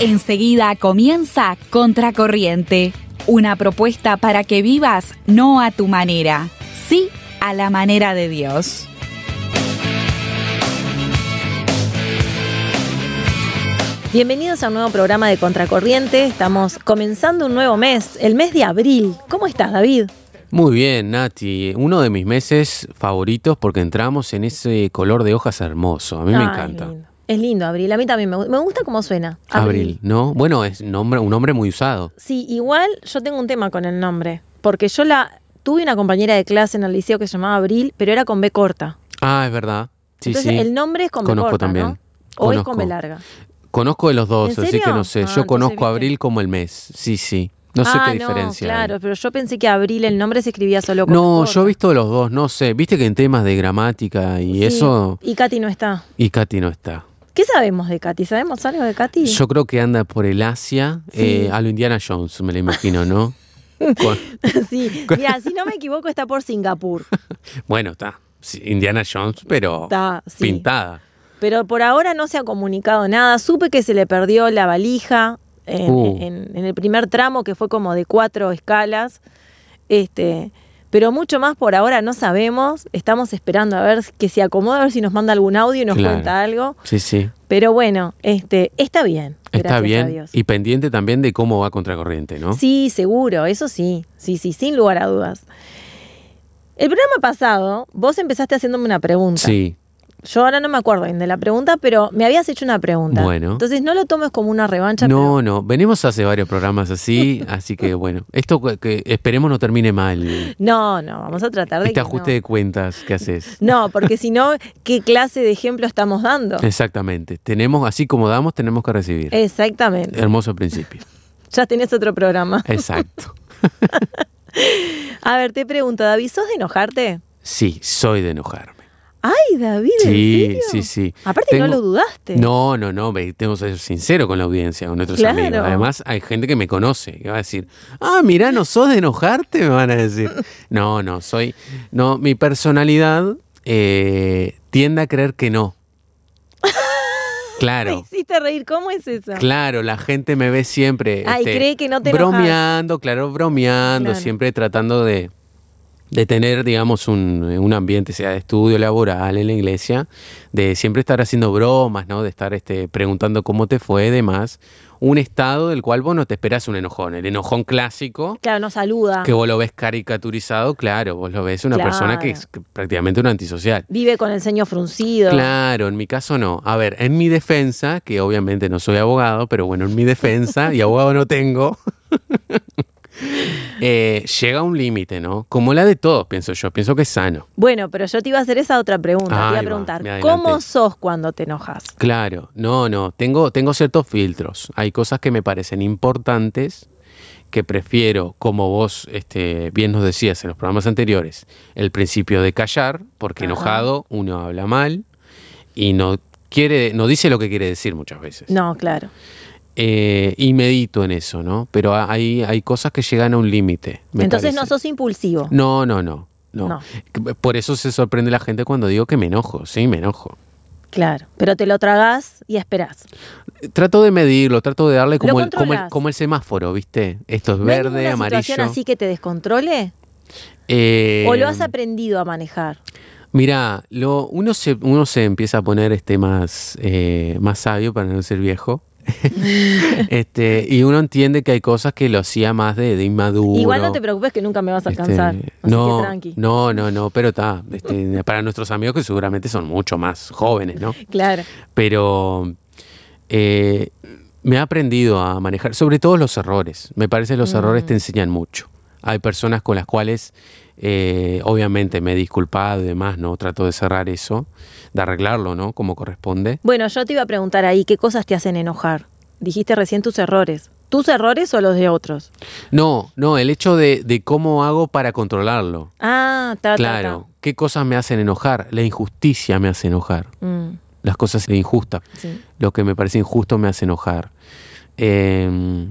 Enseguida 0.00 0.76
comienza 0.76 1.58
Contracorriente, 1.68 2.94
una 3.26 3.54
propuesta 3.56 4.16
para 4.16 4.44
que 4.44 4.62
vivas 4.62 5.12
no 5.26 5.60
a 5.60 5.72
tu 5.72 5.88
manera, 5.88 6.48
sí 6.88 7.10
a 7.38 7.52
la 7.52 7.68
manera 7.68 8.14
de 8.14 8.30
Dios. 8.30 8.88
Bienvenidos 14.14 14.62
a 14.62 14.68
un 14.68 14.74
nuevo 14.74 14.88
programa 14.88 15.28
de 15.28 15.36
Contracorriente. 15.36 16.24
Estamos 16.24 16.78
comenzando 16.78 17.44
un 17.44 17.52
nuevo 17.52 17.76
mes, 17.76 18.16
el 18.22 18.34
mes 18.34 18.54
de 18.54 18.64
abril. 18.64 19.14
¿Cómo 19.28 19.46
estás, 19.46 19.70
David? 19.70 20.06
Muy 20.50 20.72
bien, 20.72 21.10
Nati. 21.10 21.74
Uno 21.76 22.00
de 22.00 22.08
mis 22.08 22.24
meses 22.24 22.88
favoritos 22.94 23.58
porque 23.58 23.80
entramos 23.80 24.32
en 24.32 24.44
ese 24.44 24.88
color 24.90 25.24
de 25.24 25.34
hojas 25.34 25.60
hermoso. 25.60 26.20
A 26.20 26.24
mí 26.24 26.32
me 26.32 26.42
encanta. 26.42 26.86
lindo. 26.86 27.09
Es 27.30 27.38
lindo, 27.38 27.64
Abril. 27.64 27.92
A 27.92 27.96
mí 27.96 28.06
también 28.06 28.28
me, 28.28 28.36
gu- 28.36 28.48
me 28.48 28.58
gusta 28.58 28.80
cómo 28.84 29.02
suena. 29.04 29.38
Abril, 29.50 30.00
¿no? 30.02 30.34
Bueno, 30.34 30.64
es 30.64 30.80
nombre, 30.82 31.20
un 31.20 31.30
nombre 31.30 31.52
muy 31.52 31.68
usado. 31.68 32.12
Sí, 32.16 32.44
igual 32.48 32.88
yo 33.04 33.20
tengo 33.20 33.38
un 33.38 33.46
tema 33.46 33.70
con 33.70 33.84
el 33.84 34.00
nombre. 34.00 34.42
Porque 34.62 34.88
yo 34.88 35.04
la 35.04 35.40
tuve 35.62 35.84
una 35.84 35.94
compañera 35.94 36.34
de 36.34 36.44
clase 36.44 36.76
en 36.76 36.82
el 36.82 36.92
liceo 36.92 37.20
que 37.20 37.28
se 37.28 37.34
llamaba 37.34 37.54
Abril, 37.56 37.94
pero 37.96 38.10
era 38.10 38.24
con 38.24 38.40
B 38.40 38.50
corta. 38.50 38.98
Ah, 39.20 39.44
es 39.46 39.52
verdad. 39.52 39.90
Sí, 40.20 40.30
Entonces 40.30 40.50
sí. 40.52 40.58
el 40.58 40.74
nombre 40.74 41.04
es 41.04 41.10
con 41.12 41.22
B 41.24 41.28
Conozco 41.28 41.50
corta, 41.50 41.66
también. 41.66 41.86
¿no? 41.86 41.98
O 42.38 42.52
es 42.52 42.62
con 42.62 42.76
B 42.76 42.84
larga. 42.86 43.18
Conozco 43.70 44.08
de 44.08 44.14
los 44.14 44.28
dos, 44.28 44.58
¿En 44.58 44.64
así 44.64 44.80
que 44.80 44.90
no 44.90 45.04
sé. 45.04 45.22
Ah, 45.22 45.32
Yo 45.36 45.46
conozco 45.46 45.86
abril 45.86 46.18
como 46.18 46.40
el 46.40 46.48
mes. 46.48 46.72
Sí, 46.96 47.16
sí. 47.16 47.52
No 47.76 47.84
sé 47.84 47.92
ah, 47.94 48.06
qué 48.06 48.18
diferencia. 48.18 48.66
hay. 48.66 48.74
claro, 48.74 48.98
pero 49.00 49.14
yo 49.14 49.30
pensé 49.30 49.56
que 49.56 49.68
Abril 49.68 50.04
el 50.04 50.18
nombre 50.18 50.42
se 50.42 50.50
escribía 50.50 50.82
solo 50.82 51.06
con 51.06 51.12
B 51.12 51.16
No, 51.16 51.44
yo 51.44 51.62
he 51.62 51.66
visto 51.66 51.94
los 51.94 52.08
dos, 52.10 52.32
no 52.32 52.48
sé. 52.48 52.74
Viste 52.74 52.98
que 52.98 53.06
en 53.06 53.14
temas 53.14 53.44
de 53.44 53.54
gramática 53.54 54.40
y 54.40 54.54
Sí, 54.54 54.64
eso, 54.64 55.20
Y 55.22 55.36
Katy 55.36 55.60
no 55.60 55.68
está. 55.68 56.02
y 56.16 56.30
Katy 56.30 56.60
no 56.60 56.66
está. 56.66 57.04
¿Qué 57.34 57.44
sabemos 57.44 57.88
de 57.88 58.00
Katy? 58.00 58.24
¿Sabemos 58.26 58.64
algo 58.66 58.82
de 58.82 58.94
Katy? 58.94 59.26
Yo 59.26 59.48
creo 59.48 59.64
que 59.64 59.80
anda 59.80 60.04
por 60.04 60.26
el 60.26 60.42
Asia, 60.42 61.00
Sí. 61.12 61.46
eh, 61.46 61.50
a 61.52 61.60
lo 61.60 61.68
Indiana 61.68 61.98
Jones, 62.06 62.40
me 62.42 62.52
lo 62.52 62.58
imagino, 62.58 63.04
¿no? 63.04 63.34
Con- 64.02 64.18
sí. 64.68 65.06
Mira, 65.16 65.40
si 65.40 65.54
no 65.54 65.64
me 65.64 65.74
equivoco, 65.74 66.08
está 66.08 66.26
por 66.26 66.42
Singapur. 66.42 67.04
bueno, 67.68 67.92
está. 67.92 68.20
Indiana 68.64 69.02
Jones, 69.10 69.36
pero 69.46 69.84
Está, 69.84 70.22
sí. 70.26 70.44
pintada. 70.44 71.00
Pero 71.40 71.64
por 71.66 71.82
ahora 71.82 72.12
no 72.14 72.26
se 72.28 72.36
ha 72.38 72.42
comunicado 72.44 73.06
nada. 73.08 73.38
Supe 73.38 73.70
que 73.70 73.82
se 73.82 73.94
le 73.94 74.06
perdió 74.06 74.50
la 74.50 74.66
valija 74.66 75.38
en, 75.66 75.90
Uh. 75.90 76.16
en- 76.20 76.50
en 76.56 76.64
el 76.64 76.74
primer 76.74 77.06
tramo, 77.06 77.44
que 77.44 77.54
fue 77.54 77.68
como 77.68 77.94
de 77.94 78.04
cuatro 78.04 78.50
escalas. 78.52 79.20
Este, 79.88 80.52
pero 80.90 81.12
mucho 81.12 81.38
más 81.40 81.56
por 81.56 81.74
ahora 81.74 82.02
no 82.02 82.12
sabemos. 82.12 82.88
Estamos 82.92 83.32
esperando 83.32 83.76
a 83.76 83.82
ver 83.82 84.04
que 84.18 84.28
se 84.28 84.42
acomoda, 84.42 84.80
a 84.80 84.82
ver 84.82 84.92
si 84.92 85.00
nos 85.00 85.12
manda 85.12 85.32
algún 85.32 85.56
audio 85.56 85.82
y 85.82 85.84
nos 85.84 85.96
Claro. 85.96 86.14
cuenta 86.14 86.42
algo. 86.42 86.76
Sí, 86.82 86.98
sí. 86.98 87.30
Pero 87.48 87.72
bueno, 87.72 88.14
este, 88.22 88.72
está 88.76 89.02
bien. 89.02 89.36
Está 89.52 89.76
a 89.76 89.80
bien. 89.80 90.08
Dios. 90.10 90.30
Y 90.32 90.44
pendiente 90.44 90.90
también 90.90 91.22
de 91.22 91.32
cómo 91.32 91.58
va 91.60 91.70
Contracorriente, 91.70 92.38
¿no? 92.38 92.52
Sí, 92.52 92.90
seguro, 92.90 93.46
eso 93.46 93.68
sí, 93.68 94.04
sí, 94.16 94.38
sí, 94.38 94.52
sin 94.52 94.76
lugar 94.76 94.98
a 95.02 95.06
dudas. 95.06 95.44
El 96.76 96.88
programa 96.88 97.16
pasado, 97.20 97.86
vos 97.92 98.16
empezaste 98.18 98.54
haciéndome 98.54 98.84
una 98.84 99.00
pregunta. 99.00 99.42
Sí. 99.42 99.76
Yo 100.24 100.44
ahora 100.44 100.60
no 100.60 100.68
me 100.68 100.78
acuerdo 100.78 101.04
bien 101.04 101.18
de 101.18 101.26
la 101.26 101.36
pregunta, 101.36 101.76
pero 101.76 102.10
me 102.12 102.24
habías 102.24 102.48
hecho 102.48 102.64
una 102.64 102.78
pregunta. 102.78 103.22
Bueno. 103.22 103.52
Entonces 103.52 103.82
no 103.82 103.94
lo 103.94 104.06
tomes 104.06 104.30
como 104.30 104.50
una 104.50 104.66
revancha. 104.66 105.08
No, 105.08 105.42
no. 105.42 105.62
Venimos 105.62 106.04
hace 106.04 106.24
varios 106.24 106.48
programas 106.48 106.90
así, 106.90 107.44
así 107.48 107.76
que 107.76 107.94
bueno. 107.94 108.24
Esto 108.32 108.60
que, 108.60 109.02
esperemos 109.06 109.50
no 109.50 109.58
termine 109.58 109.92
mal. 109.92 110.54
No, 110.58 111.02
no, 111.02 111.20
vamos 111.20 111.42
a 111.42 111.50
tratar 111.50 111.80
de 111.80 111.86
Este 111.86 111.94
que 111.94 112.00
ajuste 112.00 112.30
no. 112.30 112.34
de 112.34 112.42
cuentas 112.42 112.96
que 113.06 113.14
haces. 113.14 113.56
No, 113.60 113.88
porque 113.88 114.16
si 114.16 114.30
no, 114.30 114.52
¿qué 114.82 115.00
clase 115.00 115.40
de 115.40 115.50
ejemplo 115.50 115.86
estamos 115.86 116.22
dando? 116.22 116.58
Exactamente. 116.58 117.38
Tenemos, 117.38 117.86
así 117.88 118.06
como 118.06 118.28
damos, 118.28 118.54
tenemos 118.54 118.82
que 118.82 118.92
recibir. 118.92 119.34
Exactamente. 119.34 120.18
Hermoso 120.20 120.54
principio. 120.54 121.00
Ya 121.52 121.66
tenés 121.66 121.92
otro 121.92 122.14
programa. 122.14 122.62
Exacto. 122.68 123.34
A 125.22 125.36
ver, 125.36 125.52
te 125.52 125.66
pregunto, 125.66 126.04
David, 126.04 126.30
¿sos 126.32 126.46
de 126.46 126.54
enojarte? 126.54 127.20
Sí, 127.42 127.80
soy 127.82 128.22
de 128.22 128.30
enojarme. 128.30 128.79
Ay, 129.22 129.58
David, 129.58 129.90
¿en 130.04 130.12
Sí, 130.12 130.42
serio? 130.46 130.60
sí, 130.70 130.82
sí. 130.82 131.14
Aparte 131.24 131.58
no 131.58 131.66
lo 131.66 131.80
dudaste. 131.82 132.36
No, 132.36 132.76
no, 132.78 132.92
no, 132.92 133.12
ve, 133.12 133.34
tengo 133.34 133.52
que 133.54 133.58
ser 133.58 133.78
sincero 133.78 134.26
con 134.26 134.38
la 134.38 134.44
audiencia, 134.44 134.88
con 134.88 134.96
nuestros 134.96 135.18
Claro. 135.20 135.38
amigos. 135.38 135.60
Además, 135.62 136.02
hay 136.06 136.20
gente 136.22 136.46
que 136.46 136.56
me 136.56 136.66
conoce, 136.66 137.18
que 137.18 137.28
va 137.28 137.34
a 137.34 137.38
decir, 137.38 137.68
ah, 138.00 138.20
mira, 138.24 138.50
¿no 138.50 138.64
sos 138.64 138.88
de 138.88 138.98
enojarte? 138.98 139.60
Me 139.60 139.68
van 139.68 139.90
a 139.90 139.96
decir. 139.96 140.30
No, 140.70 141.02
no, 141.02 141.20
soy, 141.20 141.54
no, 141.90 142.16
mi 142.16 142.34
personalidad 142.34 143.36
eh, 143.64 144.56
tiende 144.70 145.02
a 145.02 145.06
creer 145.06 145.34
que 145.34 145.50
no. 145.50 145.74
Me 146.62 146.70
Claro, 147.58 148.00
hiciste 148.06 148.40
reír, 148.40 148.64
¿cómo 148.64 148.90
es 148.90 149.06
eso? 149.06 149.32
claro, 149.38 149.82
la 149.82 149.98
gente 149.98 150.34
me 150.34 150.48
ve 150.50 150.64
siempre. 150.64 151.24
Ay, 151.26 151.40
este, 151.44 151.56
cree 151.58 151.76
que 151.76 151.90
no 151.90 152.00
te 152.02 152.08
enojas. 152.08 152.30
Bromeando, 152.30 152.98
claro, 153.00 153.30
bromeando, 153.32 154.10
Claro. 154.10 154.20
siempre 154.22 154.50
tratando 154.52 155.04
de, 155.04 155.30
de 156.10 156.26
tener, 156.26 156.64
digamos, 156.64 157.06
un, 157.08 157.42
un 157.44 157.72
ambiente, 157.72 158.12
sea 158.12 158.30
de 158.30 158.38
estudio 158.38 158.78
laboral 158.78 159.36
en 159.38 159.46
la 159.46 159.52
iglesia, 159.52 160.08
de 160.52 160.74
siempre 160.74 161.00
estar 161.00 161.20
haciendo 161.20 161.52
bromas, 161.52 162.08
¿no? 162.08 162.22
De 162.22 162.28
estar 162.28 162.52
este, 162.52 162.88
preguntando 162.88 163.42
cómo 163.42 163.66
te 163.68 163.78
fue, 163.78 164.10
demás. 164.10 164.58
Un 165.02 165.16
estado 165.16 165.68
del 165.70 165.80
cual 165.80 166.02
vos 166.02 166.14
no 166.14 166.26
te 166.26 166.34
esperás 166.34 166.68
un 166.68 166.76
enojón. 166.76 167.14
El 167.14 167.24
enojón 167.24 167.64
clásico, 167.64 168.38
Claro, 168.42 168.58
no 168.58 168.68
saluda. 168.68 169.22
que 169.22 169.32
vos 169.32 169.48
lo 169.48 169.56
ves 169.56 169.72
caricaturizado, 169.74 170.74
claro, 170.74 171.16
vos 171.16 171.32
lo 171.32 171.42
ves 171.42 171.64
una 171.64 171.78
persona 171.78 172.18
que 172.18 172.30
es 172.30 172.46
prácticamente 172.74 173.18
un 173.20 173.26
antisocial. 173.28 173.86
Vive 173.88 174.18
con 174.18 174.30
el 174.30 174.42
ceño 174.42 174.66
fruncido. 174.66 175.30
Claro, 175.30 175.88
en 175.88 175.96
mi 175.96 176.06
caso 176.06 176.36
no. 176.36 176.60
A 176.66 176.76
ver, 176.76 176.96
en 176.98 177.16
mi 177.16 177.28
defensa, 177.28 178.00
que 178.02 178.20
obviamente 178.20 178.68
no 178.68 178.78
soy 178.78 178.96
abogado, 178.98 179.46
pero 179.46 179.64
bueno, 179.64 179.86
en 179.86 179.94
mi 179.94 180.04
defensa, 180.04 180.74
y 180.74 180.82
abogado 180.82 181.14
no 181.14 181.24
tengo, 181.26 181.78
eh, 183.80 184.24
llega 184.40 184.62
un 184.62 184.76
límite, 184.76 185.20
¿no? 185.20 185.46
Como 185.48 185.74
la 185.74 185.84
de 185.84 185.96
todos, 185.96 186.26
pienso 186.26 186.52
yo. 186.52 186.70
Pienso 186.70 186.94
que 186.94 187.02
es 187.02 187.08
sano. 187.08 187.48
Bueno, 187.56 187.90
pero 187.90 188.06
yo 188.06 188.20
te 188.22 188.28
iba 188.28 188.38
a 188.38 188.42
hacer 188.42 188.58
esa 188.58 188.78
otra 188.78 188.98
pregunta. 188.98 189.34
te 189.34 189.50
iba 189.52 189.58
a 189.58 189.62
preguntar. 189.62 190.02
¿cómo 190.20 190.60
sos 190.60 190.96
cuando 190.96 191.32
te 191.32 191.44
enojas? 191.44 191.84
Claro, 191.96 192.50
no, 192.54 192.88
no. 192.88 193.12
Tengo, 193.12 193.50
tengo 193.50 193.74
ciertos 193.74 194.06
filtros. 194.06 194.72
Hay 194.74 194.92
cosas 194.92 195.18
que 195.20 195.30
me 195.30 195.42
parecen 195.42 195.82
importantes 195.82 196.88
que 197.50 197.64
prefiero, 197.64 198.36
como 198.38 198.68
vos 198.68 199.08
este, 199.12 199.70
bien 199.72 199.92
nos 199.92 200.04
decías 200.04 200.42
en 200.44 200.48
los 200.48 200.56
programas 200.56 200.86
anteriores, 200.86 201.46
el 201.74 201.90
principio 201.90 202.42
de 202.42 202.52
callar, 202.52 203.02
porque 203.18 203.44
Ajá. 203.44 203.52
enojado 203.52 204.06
uno 204.08 204.38
habla 204.38 204.66
mal 204.66 205.04
y 205.74 205.92
no 205.92 206.16
quiere, 206.48 206.92
no 206.94 207.06
dice 207.06 207.30
lo 207.30 207.38
que 207.38 207.48
quiere 207.48 207.66
decir 207.66 207.94
muchas 207.94 208.20
veces. 208.20 208.50
No, 208.50 208.76
claro. 208.76 209.08
Eh, 209.76 210.34
y 210.36 210.52
medito 210.52 211.04
en 211.04 211.12
eso, 211.12 211.42
¿no? 211.42 211.68
Pero 211.70 211.94
hay, 211.94 212.42
hay 212.42 212.60
cosas 212.62 212.92
que 212.92 213.02
llegan 213.02 213.34
a 213.34 213.38
un 213.38 213.50
límite. 213.50 214.02
Entonces 214.18 214.54
no 214.54 214.66
sos 214.66 214.84
impulsivo. 214.84 215.48
No, 215.50 215.86
no, 215.86 216.02
no, 216.02 216.28
no. 216.52 216.68
No. 216.68 216.80
Por 217.40 217.56
eso 217.56 217.76
se 217.76 217.92
sorprende 217.92 218.30
la 218.30 218.40
gente 218.40 218.64
cuando 218.64 218.88
digo 218.88 219.06
que 219.06 219.16
me 219.16 219.26
enojo. 219.26 219.66
Sí, 219.66 219.86
me 219.86 219.98
enojo. 219.98 220.36
Claro. 220.90 221.26
Pero 221.36 221.54
te 221.54 221.66
lo 221.66 221.78
tragás 221.78 222.44
y 222.48 222.56
esperás. 222.56 223.04
Trato 223.72 224.02
de 224.02 224.10
medirlo, 224.10 224.60
trato 224.60 224.88
de 224.88 224.96
darle 224.96 225.18
como, 225.18 225.40
el, 225.40 225.48
como, 225.50 225.62
el, 225.62 225.68
controlás. 225.68 225.90
como 225.90 226.08
el 226.08 226.14
semáforo, 226.14 226.72
¿viste? 226.72 227.18
Esto 227.28 227.52
es 227.52 227.58
¿No 227.58 227.64
hay 227.64 227.76
verde, 227.76 227.90
ninguna 227.90 228.12
amarillo. 228.14 228.42
situación 228.42 228.68
así 228.68 228.84
que 228.84 228.96
te 228.96 229.06
descontrole? 229.06 229.92
Eh, 230.66 231.26
¿O 231.28 231.36
lo 231.36 231.46
has 231.46 231.60
aprendido 231.60 232.18
a 232.18 232.24
manejar? 232.24 232.78
Mira, 233.32 233.84
lo, 233.90 234.26
uno, 234.26 234.54
se, 234.54 234.76
uno 234.80 235.06
se 235.06 235.24
empieza 235.24 235.58
a 235.58 235.62
poner 235.62 235.92
este 235.92 236.18
más, 236.18 236.76
eh, 236.80 237.38
más 237.40 237.60
sabio 237.60 237.92
para 237.92 238.06
no 238.08 238.22
ser 238.22 238.38
viejo. 238.38 238.82
este, 240.08 240.66
y 240.68 240.82
uno 240.82 240.98
entiende 240.98 241.42
que 241.42 241.52
hay 241.52 241.60
cosas 241.60 241.92
que 241.92 242.08
lo 242.08 242.18
hacía 242.18 242.52
más 242.52 242.76
de, 242.76 242.96
de 242.96 243.04
inmaduro. 243.04 243.60
Igual 243.60 243.82
no 243.82 243.92
te 243.92 244.00
preocupes 244.00 244.32
que 244.32 244.42
nunca 244.42 244.62
me 244.62 244.72
vas 244.72 244.86
a 244.86 244.90
Este, 244.90 245.02
alcanzar. 245.02 245.34
No, 245.62 246.04
no, 246.36 246.72
no, 246.72 246.90
no, 246.90 247.10
pero 247.10 247.28
está. 247.28 247.62
este, 247.72 248.22
para 248.24 248.42
nuestros 248.42 248.70
amigos 248.70 248.94
que 248.94 249.04
seguramente 249.04 249.48
son 249.48 249.66
mucho 249.66 249.98
más 249.98 250.30
jóvenes, 250.30 250.80
¿no? 250.80 250.94
Claro. 251.10 251.42
Pero 251.74 252.54
eh, 253.28 253.90
me 254.42 254.58
ha 254.58 254.62
aprendido 254.62 255.20
a 255.20 255.38
manejar, 255.40 255.74
sobre 255.74 255.98
todo 255.98 256.16
los 256.16 256.36
errores. 256.36 256.90
Me 256.94 257.08
parece 257.08 257.34
que 257.34 257.38
los 257.38 257.52
errores 257.54 257.84
Mm. 257.84 257.86
te 257.86 257.94
enseñan 257.94 258.30
mucho. 258.30 258.68
Hay 259.02 259.18
personas 259.18 259.62
con 259.62 259.76
las 259.76 259.86
cuales, 259.86 260.32
eh, 260.82 261.40
obviamente, 261.44 262.00
me 262.00 262.12
he 262.12 262.14
disculpado 262.16 262.82
y 262.82 262.86
demás, 262.86 263.18
¿no? 263.18 263.36
Trato 263.36 263.64
de 263.66 263.72
cerrar 263.72 264.08
eso, 264.08 264.46
de 264.94 265.02
arreglarlo, 265.02 265.54
¿no? 265.54 265.72
Como 265.74 265.94
corresponde. 265.94 266.58
Bueno, 266.62 266.86
yo 266.88 267.04
te 267.04 267.12
iba 267.12 267.22
a 267.22 267.26
preguntar 267.26 267.64
ahí, 267.66 267.84
¿qué 267.84 267.96
cosas 267.98 268.24
te 268.24 268.34
hacen 268.34 268.56
enojar? 268.56 269.06
Dijiste 269.40 269.74
recién 269.74 270.00
tus 270.02 270.18
errores. 270.18 270.70
¿Tus 270.88 271.06
errores 271.08 271.52
o 271.54 271.60
los 271.60 271.76
de 271.76 271.88
otros? 271.88 272.32
No, 272.72 273.12
no, 273.14 273.38
el 273.38 273.48
hecho 273.50 273.76
de, 273.76 274.02
de 274.04 274.22
cómo 274.22 274.64
hago 274.64 274.88
para 274.88 275.12
controlarlo. 275.12 275.92
Ah, 276.00 276.56
ta, 276.60 276.70
ta, 276.70 276.76
Claro, 276.76 277.28
¿qué 277.40 277.54
cosas 277.54 277.86
me 277.86 277.94
hacen 277.94 278.18
enojar? 278.18 278.66
La 278.70 278.82
injusticia 278.82 279.60
me 279.60 279.68
hace 279.68 279.86
enojar. 279.86 280.26
Mm, 280.40 280.70
Las 281.02 281.16
cosas 281.16 281.48
injustas. 281.48 282.02
sí. 282.14 282.40
Lo 282.58 282.72
que 282.72 282.82
me 282.84 282.96
parece 282.96 283.18
injusto 283.18 283.56
me 283.56 283.68
hace 283.68 283.84
enojar. 283.84 284.30
Eh, 284.96 285.48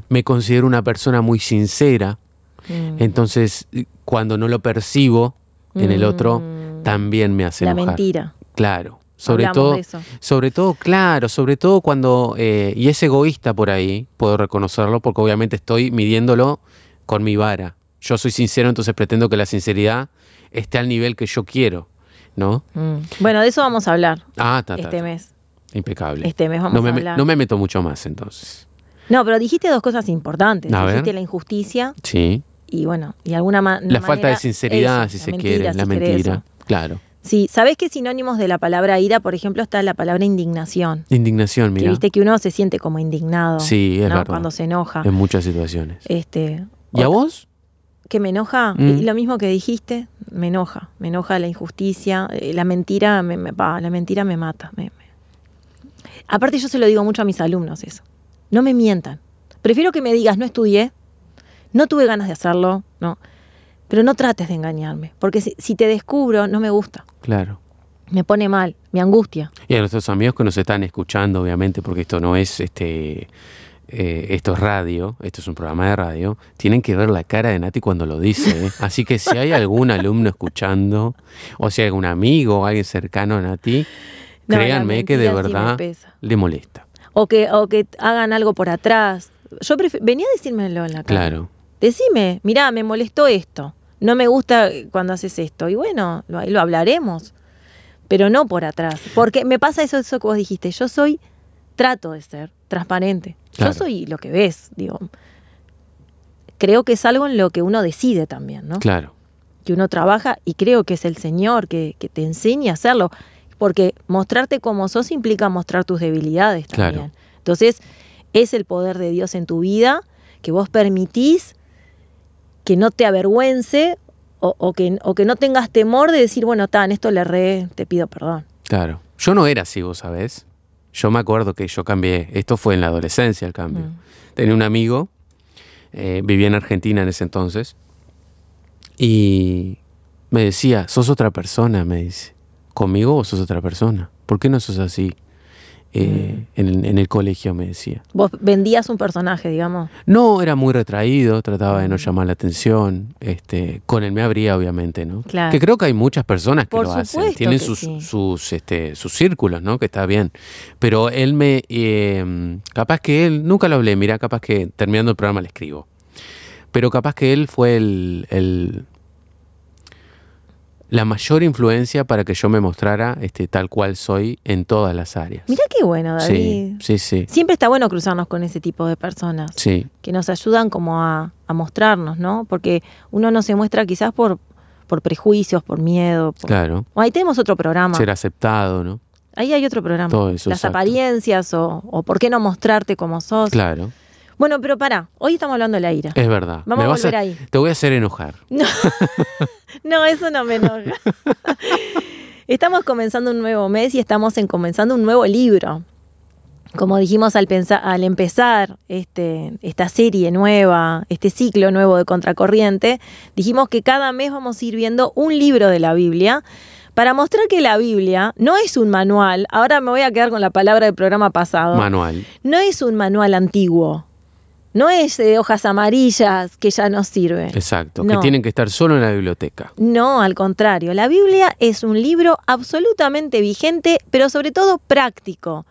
me 0.09 0.23
considero 0.23 0.67
una 0.67 0.81
persona 0.83 1.21
muy 1.21 1.39
sincera. 1.39 2.17
Mm. 2.67 2.95
Entonces, 3.03 3.67
cuando 4.05 4.37
no 4.37 4.47
lo 4.47 4.59
percibo 4.59 5.35
en 5.75 5.91
el 5.91 6.03
otro, 6.03 6.39
Mm. 6.39 6.83
también 6.83 7.35
me 7.35 7.45
hace 7.45 7.65
La 7.65 7.71
enojar. 7.71 7.87
mentira. 7.95 8.33
Claro, 8.55 8.99
Sobre 9.15 9.45
Hablamos 9.45 9.87
todo, 9.87 10.01
sobre 10.21 10.49
todo, 10.49 10.73
claro, 10.75 11.27
sobre 11.27 11.57
todo 11.57 11.81
cuando, 11.81 12.35
eh, 12.37 12.71
y 12.77 12.87
es 12.87 13.03
egoísta 13.03 13.53
por 13.53 13.69
ahí, 13.69 14.07
puedo 14.15 14.37
reconocerlo, 14.37 15.01
porque 15.01 15.19
obviamente 15.19 15.57
estoy 15.57 15.91
midiéndolo 15.91 16.61
con 17.05 17.21
mi 17.23 17.35
vara. 17.35 17.75
Yo 17.99 18.17
soy 18.17 18.31
sincero, 18.31 18.69
entonces 18.69 18.93
pretendo 18.93 19.27
que 19.27 19.35
la 19.35 19.45
sinceridad 19.45 20.07
esté 20.51 20.77
al 20.77 20.87
nivel 20.87 21.17
que 21.17 21.25
yo 21.25 21.43
quiero, 21.43 21.89
¿no? 22.37 22.63
Mm. 22.75 22.95
Bueno, 23.19 23.41
de 23.41 23.49
eso 23.49 23.59
vamos 23.61 23.89
a 23.89 23.91
hablar 23.91 24.23
Ah, 24.37 24.63
ta, 24.65 24.77
ta, 24.77 24.83
este 24.83 24.97
ta. 24.99 25.03
mes. 25.03 25.33
Impecable. 25.73 26.25
Este 26.25 26.47
mes 26.47 26.59
vamos 26.61 26.73
no, 26.75 26.81
me, 26.81 26.89
a 26.89 26.93
hablar. 26.93 27.17
no 27.17 27.25
me 27.25 27.35
meto 27.35 27.57
mucho 27.57 27.83
más 27.83 28.05
entonces. 28.05 28.67
No, 29.09 29.25
pero 29.25 29.37
dijiste 29.37 29.67
dos 29.69 29.81
cosas 29.81 30.07
importantes. 30.07 30.71
A 30.71 30.85
ver. 30.85 30.93
dijiste 30.93 31.11
la 31.11 31.19
injusticia 31.19 31.93
Sí. 32.03 32.41
Y 32.71 32.85
bueno, 32.85 33.15
y 33.23 33.33
alguna 33.33 33.61
ma- 33.61 33.79
La 33.81 34.01
falta 34.01 34.27
de 34.29 34.35
sinceridad, 34.37 35.03
eso, 35.05 35.11
si 35.13 35.17
la 35.17 35.23
se 35.25 35.31
mentira, 35.31 35.49
quiere, 35.57 35.73
la 35.73 35.83
si 35.83 35.89
mentira. 35.89 36.33
eso. 36.33 36.43
Claro. 36.65 36.99
Sí, 37.21 37.47
¿sabés 37.51 37.75
qué 37.77 37.89
sinónimos 37.89 38.37
de 38.37 38.47
la 38.47 38.57
palabra 38.57 38.99
ira? 38.99 39.19
Por 39.19 39.35
ejemplo, 39.35 39.61
está 39.61 39.83
la 39.83 39.93
palabra 39.93 40.23
indignación. 40.23 41.05
Indignación, 41.09 41.67
Que 41.73 41.79
mira. 41.81 41.89
viste 41.91 42.09
que 42.11 42.21
uno 42.21 42.37
se 42.39 42.49
siente 42.49 42.79
como 42.79 42.97
indignado. 42.99 43.59
Sí, 43.59 43.97
es 44.01 44.03
¿no? 44.09 44.15
verdad. 44.15 44.27
Cuando 44.27 44.51
se 44.51 44.63
enoja. 44.63 45.01
En 45.03 45.13
muchas 45.13 45.43
situaciones. 45.43 45.97
Este, 46.07 46.65
¿Y 46.93 47.01
a 47.01 47.07
vos? 47.07 47.47
que 48.07 48.19
me 48.19 48.29
enoja, 48.29 48.73
Mm. 48.75 48.97
y 48.97 49.01
lo 49.03 49.13
mismo 49.13 49.37
que 49.37 49.47
dijiste, 49.49 50.07
me 50.31 50.47
enoja, 50.47 50.89
me 50.97 51.09
enoja 51.09 51.37
la 51.37 51.47
injusticia, 51.47 52.27
eh, 52.31 52.53
la 52.55 52.63
mentira 52.63 53.21
me, 53.21 53.37
me- 53.37 53.51
la 53.51 53.89
mentira 53.91 54.23
me 54.23 54.35
mata. 54.35 54.71
me- 54.75 54.85
me- 54.85 54.91
Aparte 56.27 56.57
yo 56.57 56.67
se 56.69 56.79
lo 56.79 56.87
digo 56.87 57.03
mucho 57.03 57.21
a 57.21 57.25
mis 57.25 57.39
alumnos 57.41 57.83
eso, 57.83 58.01
no 58.49 58.61
me 58.63 58.73
mientan, 58.73 59.19
prefiero 59.61 59.91
que 59.91 60.01
me 60.01 60.11
digas 60.13 60.37
no 60.39 60.45
estudié, 60.45 60.91
no 61.73 61.87
tuve 61.87 62.05
ganas 62.05 62.27
de 62.27 62.33
hacerlo, 62.33 62.83
no, 62.99 63.17
pero 63.87 64.03
no 64.03 64.15
trates 64.15 64.47
de 64.47 64.53
engañarme, 64.55 65.13
porque 65.19 65.41
si, 65.41 65.55
si 65.57 65.75
te 65.75 65.87
descubro 65.87 66.47
no 66.47 66.59
me 66.59 66.69
gusta, 66.69 67.05
Claro. 67.21 67.59
me 68.11 68.23
pone 68.23 68.47
mal, 68.49 68.75
me 68.91 69.01
angustia. 69.01 69.51
Y 69.67 69.75
a 69.75 69.79
nuestros 69.79 70.09
amigos 70.09 70.35
que 70.35 70.43
nos 70.43 70.57
están 70.57 70.83
escuchando, 70.83 71.41
obviamente, 71.41 71.81
porque 71.81 72.01
esto 72.01 72.19
no 72.19 72.35
es 72.35 72.59
este 72.59 73.27
eh, 73.91 74.27
esto 74.35 74.53
es 74.53 74.59
radio, 74.59 75.15
esto 75.21 75.41
es 75.41 75.47
un 75.47 75.55
programa 75.55 75.89
de 75.89 75.95
radio, 75.95 76.37
tienen 76.57 76.83
que 76.83 76.95
ver 76.95 77.09
la 77.09 77.23
cara 77.23 77.49
de 77.49 77.57
Nati 77.57 77.79
cuando 77.79 78.05
lo 78.05 78.19
dice. 78.19 78.67
¿eh? 78.67 78.71
Así 78.79 79.03
que 79.03 79.17
si 79.17 79.35
hay 79.35 79.51
algún 79.51 79.89
alumno 79.89 80.29
escuchando, 80.29 81.15
o 81.57 81.71
si 81.71 81.81
hay 81.81 81.87
algún 81.87 82.05
amigo 82.05 82.59
o 82.59 82.65
alguien 82.67 82.85
cercano 82.85 83.37
a 83.37 83.41
Nati, 83.41 83.87
No, 84.47 84.57
créanme 84.57 85.05
que 85.05 85.17
de 85.17 85.29
sí 85.29 85.33
verdad 85.33 85.77
le 86.21 86.35
molesta. 86.35 86.85
O 87.13 87.25
que, 87.25 87.49
o 87.51 87.65
que 87.67 87.87
hagan 87.97 88.31
algo 88.31 88.53
por 88.53 88.69
atrás. 88.69 89.31
Yo 89.61 89.75
venía 90.01 90.27
a 90.27 90.37
decírmelo 90.37 90.85
en 90.85 90.93
la 90.93 91.03
cara. 91.03 91.21
Claro. 91.21 91.49
Decime, 91.81 92.39
mirá, 92.43 92.71
me 92.71 92.83
molestó 92.83 93.27
esto. 93.27 93.73
No 93.99 94.15
me 94.15 94.27
gusta 94.27 94.69
cuando 94.91 95.13
haces 95.13 95.39
esto. 95.39 95.69
Y 95.69 95.75
bueno, 95.75 96.23
lo, 96.27 96.43
lo 96.45 96.59
hablaremos. 96.61 97.33
Pero 98.07 98.29
no 98.29 98.47
por 98.47 98.65
atrás. 98.65 98.99
Porque 99.13 99.45
me 99.45 99.59
pasa 99.59 99.83
eso, 99.83 99.97
eso 99.97 100.19
que 100.19 100.27
vos 100.27 100.35
dijiste. 100.37 100.71
Yo 100.71 100.87
soy, 100.87 101.19
trato 101.75 102.11
de 102.11 102.21
ser 102.21 102.51
transparente. 102.67 103.35
Claro. 103.55 103.71
Yo 103.73 103.77
soy 103.77 104.05
lo 104.05 104.17
que 104.17 104.31
ves, 104.31 104.69
digo. 104.75 104.99
Creo 106.57 106.83
que 106.83 106.93
es 106.93 107.05
algo 107.05 107.25
en 107.27 107.37
lo 107.37 107.49
que 107.51 107.61
uno 107.61 107.81
decide 107.81 108.27
también, 108.27 108.67
¿no? 108.67 108.79
Claro. 108.79 109.13
Que 109.63 109.73
uno 109.73 109.87
trabaja 109.87 110.39
y 110.45 110.55
creo 110.55 110.83
que 110.83 110.95
es 110.95 111.05
el 111.05 111.15
Señor 111.17 111.67
que, 111.67 111.95
que 111.99 112.09
te 112.09 112.23
enseña 112.23 112.71
a 112.71 112.73
hacerlo. 112.73 113.11
Porque 113.57 113.93
mostrarte 114.07 114.59
como 114.59 114.87
sos 114.87 115.11
implica 115.11 115.47
mostrar 115.49 115.85
tus 115.85 115.99
debilidades 115.99 116.67
Claro. 116.67 116.97
también. 116.97 117.13
Entonces, 117.37 117.79
es 118.33 118.53
el 118.53 118.65
poder 118.65 118.97
de 118.97 119.11
Dios 119.11 119.35
en 119.35 119.45
tu 119.45 119.59
vida 119.59 120.01
que 120.41 120.51
vos 120.51 120.69
permitís 120.69 121.55
que 122.69 122.77
no 122.77 122.91
te 122.91 123.07
avergüence 123.07 123.97
o, 124.39 124.53
o 124.59 124.73
que, 124.73 124.99
o 125.01 125.15
que 125.15 125.25
no 125.25 125.37
tengas 125.37 125.71
temor 125.71 126.11
de 126.11 126.19
decir, 126.19 126.45
bueno, 126.45 126.67
tan, 126.67 126.91
esto 126.91 127.09
le 127.09 127.21
erré, 127.21 127.67
te 127.73 127.87
pido 127.87 128.05
perdón. 128.05 128.45
Claro. 128.65 129.01
Yo 129.17 129.33
no 129.33 129.47
era 129.47 129.63
así, 129.63 129.81
vos 129.81 129.97
sabés. 129.97 130.45
Yo 130.93 131.09
me 131.09 131.17
acuerdo 131.17 131.55
que 131.55 131.67
yo 131.67 131.83
cambié. 131.83 132.29
Esto 132.31 132.57
fue 132.57 132.75
en 132.75 132.81
la 132.81 132.87
adolescencia 132.87 133.47
el 133.47 133.53
cambio. 133.53 133.85
Mm. 133.85 133.95
Tenía 134.35 134.53
un 134.53 134.61
amigo, 134.61 135.09
eh, 135.93 136.21
vivía 136.23 136.45
en 136.45 136.53
Argentina 136.53 137.01
en 137.01 137.07
ese 137.07 137.23
entonces, 137.23 137.75
y 138.99 139.79
me 140.29 140.43
decía, 140.43 140.87
sos 140.89 141.09
otra 141.09 141.31
persona, 141.31 141.85
me 141.85 142.03
dice. 142.03 142.35
¿Conmigo 142.75 143.13
vos 143.13 143.29
sos 143.29 143.39
otra 143.39 143.63
persona? 143.63 144.11
¿Por 144.27 144.37
qué 144.37 144.47
no 144.47 144.59
sos 144.59 144.77
así? 144.77 145.15
Eh, 145.91 146.45
en, 146.55 146.85
en 146.85 146.97
el 146.99 147.07
colegio 147.07 147.55
me 147.55 147.65
decía. 147.65 148.03
Vos 148.13 148.29
vendías 148.39 148.89
un 148.89 148.97
personaje, 148.99 149.49
digamos. 149.49 149.89
No, 150.05 150.39
era 150.41 150.55
muy 150.55 150.71
retraído, 150.71 151.41
trataba 151.41 151.81
de 151.81 151.87
no 151.87 151.95
llamar 151.95 152.27
la 152.27 152.33
atención. 152.33 153.15
Este, 153.19 153.81
con 153.87 154.03
él 154.03 154.11
me 154.11 154.21
abría, 154.21 154.55
obviamente, 154.55 155.05
¿no? 155.07 155.23
Claro. 155.23 155.51
Que 155.51 155.59
creo 155.59 155.77
que 155.77 155.85
hay 155.85 155.93
muchas 155.93 156.25
personas 156.25 156.65
que 156.65 156.69
Por 156.77 156.85
lo 156.85 156.93
hacen. 156.93 157.33
Tienen 157.33 157.57
sus, 157.59 157.79
sí. 157.79 158.01
sus, 158.01 158.53
este, 158.53 158.95
sus 158.95 159.13
círculos, 159.13 159.63
¿no? 159.63 159.79
Que 159.79 159.85
está 159.85 160.05
bien. 160.05 160.31
Pero 160.77 161.09
él 161.09 161.33
me. 161.33 161.63
eh, 161.69 162.59
capaz 162.73 162.99
que 162.99 163.25
él. 163.25 163.47
Nunca 163.47 163.67
lo 163.67 163.75
hablé, 163.77 163.95
mira, 163.95 164.19
capaz 164.19 164.41
que 164.41 164.67
terminando 164.75 165.09
el 165.09 165.15
programa 165.17 165.41
le 165.41 165.47
escribo. 165.47 165.87
Pero 166.71 166.91
capaz 166.91 167.15
que 167.15 167.33
él 167.33 167.47
fue 167.47 167.77
el. 167.77 168.27
el- 168.29 168.85
la 170.89 171.05
mayor 171.05 171.43
influencia 171.43 172.03
para 172.03 172.23
que 172.23 172.33
yo 172.33 172.49
me 172.49 172.59
mostrara 172.59 173.17
este, 173.21 173.47
tal 173.47 173.69
cual 173.69 173.95
soy 173.95 174.39
en 174.43 174.65
todas 174.65 174.95
las 174.95 175.15
áreas. 175.17 175.43
Mirá 175.47 175.63
qué 175.69 175.83
bueno, 175.85 176.15
David. 176.15 176.33
sí, 176.33 176.77
sí, 176.81 176.97
sí. 176.97 177.25
Siempre 177.29 177.53
está 177.53 177.67
bueno 177.67 177.87
cruzarnos 177.89 178.27
con 178.27 178.43
ese 178.43 178.59
tipo 178.59 178.87
de 178.87 178.97
personas. 178.97 179.51
Sí, 179.55 179.87
que 180.01 180.11
nos 180.11 180.29
ayudan 180.29 180.69
como 180.69 181.01
a, 181.01 181.31
a 181.47 181.53
mostrarnos, 181.53 182.17
¿no? 182.17 182.45
Porque 182.49 182.81
uno 183.11 183.29
no 183.31 183.41
se 183.43 183.55
muestra 183.55 183.85
quizás 183.85 184.11
por, 184.13 184.39
por 184.87 185.01
prejuicios, 185.01 185.61
por 185.63 185.79
miedo. 185.79 186.31
por- 186.31 186.47
claro. 186.47 186.85
O 186.95 187.01
ahí 187.01 187.11
tenemos 187.11 187.37
otro 187.37 187.55
programa. 187.55 187.93
Ser 187.95 188.09
aceptado, 188.09 188.83
¿no? 188.83 188.99
Ahí 189.35 189.53
hay 189.53 189.63
otro 189.65 189.81
programa. 189.83 190.09
Todo 190.09 190.31
eso, 190.31 190.49
Las 190.49 190.59
exacto. 190.59 190.77
apariencias 190.77 191.53
o, 191.53 191.83
o 191.89 192.03
por 192.03 192.17
qué 192.19 192.29
no 192.31 192.39
mostrarte 192.39 192.95
como 192.95 193.21
sos. 193.21 193.51
Claro. 193.51 193.91
Bueno, 194.39 194.61
pero 194.61 194.77
pará, 194.77 195.09
hoy 195.17 195.33
estamos 195.33 195.55
hablando 195.55 195.75
de 195.75 195.81
la 195.81 195.91
ira. 195.91 196.11
Es 196.15 196.27
verdad. 196.29 196.61
Vamos 196.65 196.85
a 196.85 196.87
volver 196.87 197.15
ahí. 197.17 197.37
Te 197.49 197.57
voy 197.57 197.67
a 197.67 197.73
hacer 197.73 197.91
enojar. 197.91 198.35
No, 199.83 200.05
eso 200.05 200.31
no 200.31 200.45
me 200.45 200.55
enoja. 200.55 200.93
estamos 202.47 202.85
comenzando 202.85 203.31
un 203.31 203.39
nuevo 203.39 203.67
mes 203.67 203.93
y 203.95 203.99
estamos 203.99 204.37
en 204.37 204.47
comenzando 204.47 204.95
un 204.95 205.03
nuevo 205.03 205.25
libro. 205.25 205.83
Como 206.77 206.97
dijimos 206.97 207.35
al, 207.35 207.47
pensar, 207.47 207.81
al 207.83 208.05
empezar 208.05 208.77
este, 208.87 209.51
esta 209.61 209.89
serie 209.89 210.31
nueva, 210.31 211.03
este 211.09 211.31
ciclo 211.31 211.69
nuevo 211.71 211.97
de 211.97 212.05
Contracorriente, 212.05 213.01
dijimos 213.35 213.67
que 213.67 213.83
cada 213.83 214.13
mes 214.13 214.31
vamos 214.31 214.61
a 214.61 214.65
ir 214.65 214.77
viendo 214.77 215.11
un 215.15 215.37
libro 215.37 215.67
de 215.67 215.79
la 215.79 215.93
Biblia 215.93 216.45
para 216.93 217.13
mostrar 217.13 217.47
que 217.49 217.59
la 217.59 217.77
Biblia 217.77 218.33
no 218.37 218.55
es 218.55 218.77
un 218.77 218.89
manual, 218.89 219.47
ahora 219.51 219.81
me 219.81 219.89
voy 219.89 220.01
a 220.01 220.11
quedar 220.11 220.29
con 220.29 220.39
la 220.41 220.49
palabra 220.49 220.85
del 220.85 220.95
programa 220.95 221.29
pasado, 221.29 221.75
Manual. 221.75 222.25
no 222.43 222.57
es 222.59 222.81
un 222.81 222.95
manual 222.95 223.33
antiguo, 223.33 224.05
no 224.73 224.89
es 224.89 225.17
de 225.17 225.39
hojas 225.39 225.65
amarillas 225.65 226.57
que 226.57 226.69
ya 226.69 226.89
no 226.89 227.03
sirve. 227.03 227.47
Exacto. 227.47 228.03
No. 228.03 228.15
Que 228.15 228.21
tienen 228.21 228.41
que 228.41 228.49
estar 228.49 228.69
solo 228.69 228.95
en 228.95 229.01
la 229.01 229.11
biblioteca. 229.11 229.73
No, 229.77 230.21
al 230.21 230.35
contrario, 230.35 230.93
la 230.93 231.07
Biblia 231.07 231.55
es 231.59 231.83
un 231.83 232.01
libro 232.01 232.37
absolutamente 232.45 233.41
vigente, 233.41 233.97
pero 234.11 234.29
sobre 234.29 234.51
todo 234.51 234.77
práctico. 234.77 235.65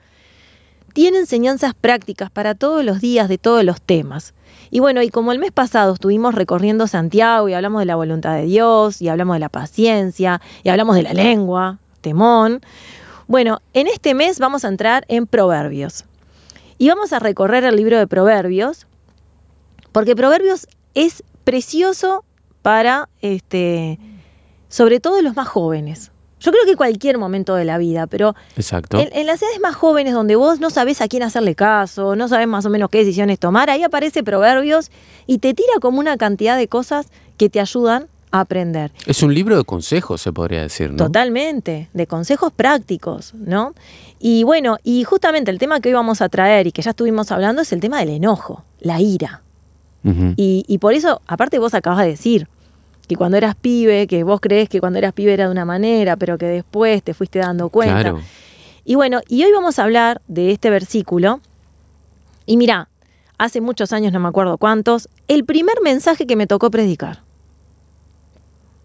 Tiene 0.95 1.19
enseñanzas 1.19 1.75
prácticas 1.75 2.31
para 2.31 2.55
todos 2.55 2.85
los 2.85 3.01
días 3.01 3.29
de 3.29 3.39
todos 3.39 3.63
los 3.63 3.81
temas. 3.81 4.35
Y 4.71 4.81
bueno, 4.81 5.01
y 5.03 5.11
como 5.11 5.33
el 5.33 5.39
mes 5.39 5.53
pasado 5.53 5.95
estuvimos 5.95 6.35
recorriendo 6.35 6.87
Santiago 6.87 7.49
y 7.49 7.55
hablamos 7.55 7.81
de 7.81 7.87
la 7.87 7.95
voluntad 7.95 8.35
de 8.35 8.45
Dios, 8.45 9.01
y 9.01 9.09
hablamos 9.09 9.37
de 9.37 9.41
la 9.41 9.49
paciencia, 9.49 10.41
y 10.63 10.69
hablamos 10.69 10.97
de 10.97 11.05
la 11.05 11.15
lengua, 11.15 11.79
temón, 12.01 12.61
bueno, 13.29 13.61
en 13.75 13.87
este 13.87 14.15
mes 14.15 14.39
vamos 14.39 14.65
a 14.65 14.69
entrar 14.69 15.05
en 15.09 15.27
Proverbios. 15.27 16.07
Y 16.79 16.89
vamos 16.89 17.13
a 17.13 17.19
recorrer 17.19 17.65
el 17.65 17.75
libro 17.77 17.99
de 17.99 18.07
Proverbios, 18.07 18.87
porque 19.91 20.15
Proverbios 20.15 20.69
es 20.95 21.25
precioso 21.43 22.25
para, 22.63 23.09
este, 23.21 23.99
sobre 24.69 25.01
todo 25.01 25.21
los 25.21 25.35
más 25.35 25.49
jóvenes. 25.49 26.13
Yo 26.41 26.53
creo 26.53 26.65
que 26.67 26.77
cualquier 26.77 27.19
momento 27.19 27.57
de 27.57 27.65
la 27.65 27.79
vida, 27.79 28.07
pero 28.07 28.37
Exacto. 28.57 29.01
en, 29.01 29.09
en 29.13 29.27
las 29.27 29.43
edades 29.43 29.61
más 29.61 29.75
jóvenes 29.75 30.15
donde 30.15 30.37
vos 30.37 30.61
no 30.61 30.71
sabés 30.71 31.01
a 31.01 31.09
quién 31.09 31.25
hacerle 31.25 31.57
caso, 31.57 32.15
no 32.15 32.29
sabés 32.29 32.47
más 32.47 32.65
o 32.65 32.71
menos 32.71 32.91
qué 32.91 32.99
decisiones 32.99 33.41
tomar, 33.41 33.71
ahí 33.71 33.83
aparece 33.83 34.23
Proverbios 34.23 34.93
y 35.27 35.39
te 35.39 35.53
tira 35.55 35.73
como 35.81 35.99
una 35.99 36.17
cantidad 36.17 36.57
de 36.57 36.69
cosas 36.69 37.09
que 37.37 37.49
te 37.49 37.59
ayudan 37.59 38.07
aprender. 38.31 38.93
Es 39.07 39.23
un 39.23 39.35
libro 39.35 39.57
de 39.57 39.65
consejos, 39.65 40.21
se 40.21 40.33
podría 40.33 40.63
decir, 40.63 40.91
¿no? 40.91 40.97
Totalmente, 40.97 41.89
de 41.93 42.07
consejos 42.07 42.53
prácticos, 42.53 43.35
¿no? 43.35 43.75
Y 44.19 44.45
bueno, 44.45 44.79
y 44.83 45.05
justamente 45.05 45.51
el 45.51 45.59
tema 45.59 45.81
que 45.81 45.89
hoy 45.89 45.95
vamos 45.95 46.21
a 46.21 46.29
traer 46.29 46.67
y 46.67 46.73
que 46.73 46.83
ya 46.83 46.91
estuvimos 46.91 47.31
hablando 47.33 47.63
es 47.63 47.73
el 47.73 47.81
tema 47.81 48.01
del 48.01 48.11
enojo, 48.11 48.65
la 48.81 49.01
ira. 49.01 49.43
Y, 50.37 50.65
y 50.67 50.79
por 50.79 50.95
eso, 50.95 51.21
aparte 51.27 51.59
vos 51.59 51.75
acabas 51.75 51.99
de 51.99 52.07
decir 52.07 52.49
que 53.07 53.17
cuando 53.17 53.37
eras 53.37 53.55
pibe, 53.55 54.07
que 54.07 54.23
vos 54.23 54.41
crees 54.41 54.69
que 54.71 54.81
cuando 54.81 54.99
eras 54.99 55.13
pibe 55.13 55.35
era 55.35 55.45
de 55.45 55.51
una 55.51 55.67
manera, 55.67 56.17
pero 56.17 56.39
que 56.39 56.47
después 56.47 57.03
te 57.03 57.13
fuiste 57.13 57.41
dando 57.41 57.69
cuenta. 57.69 58.01
Claro. 58.01 58.21
Y 58.85 58.95
bueno, 58.95 59.21
y 59.29 59.45
hoy 59.45 59.53
vamos 59.53 59.79
a 59.79 59.85
hablar 59.85 60.23
de 60.29 60.51
este 60.51 60.71
versículo. 60.71 61.41
Y 62.47 62.57
mira, 62.57 62.89
hace 63.37 63.61
muchos 63.61 63.93
años, 63.93 64.13
no 64.13 64.21
me 64.21 64.29
acuerdo 64.29 64.57
cuántos, 64.57 65.09
el 65.29 65.45
primer 65.45 65.81
mensaje 65.83 66.27
que 66.27 66.37
me 66.37 66.47
tocó 66.47 66.71
predicar. 66.71 67.23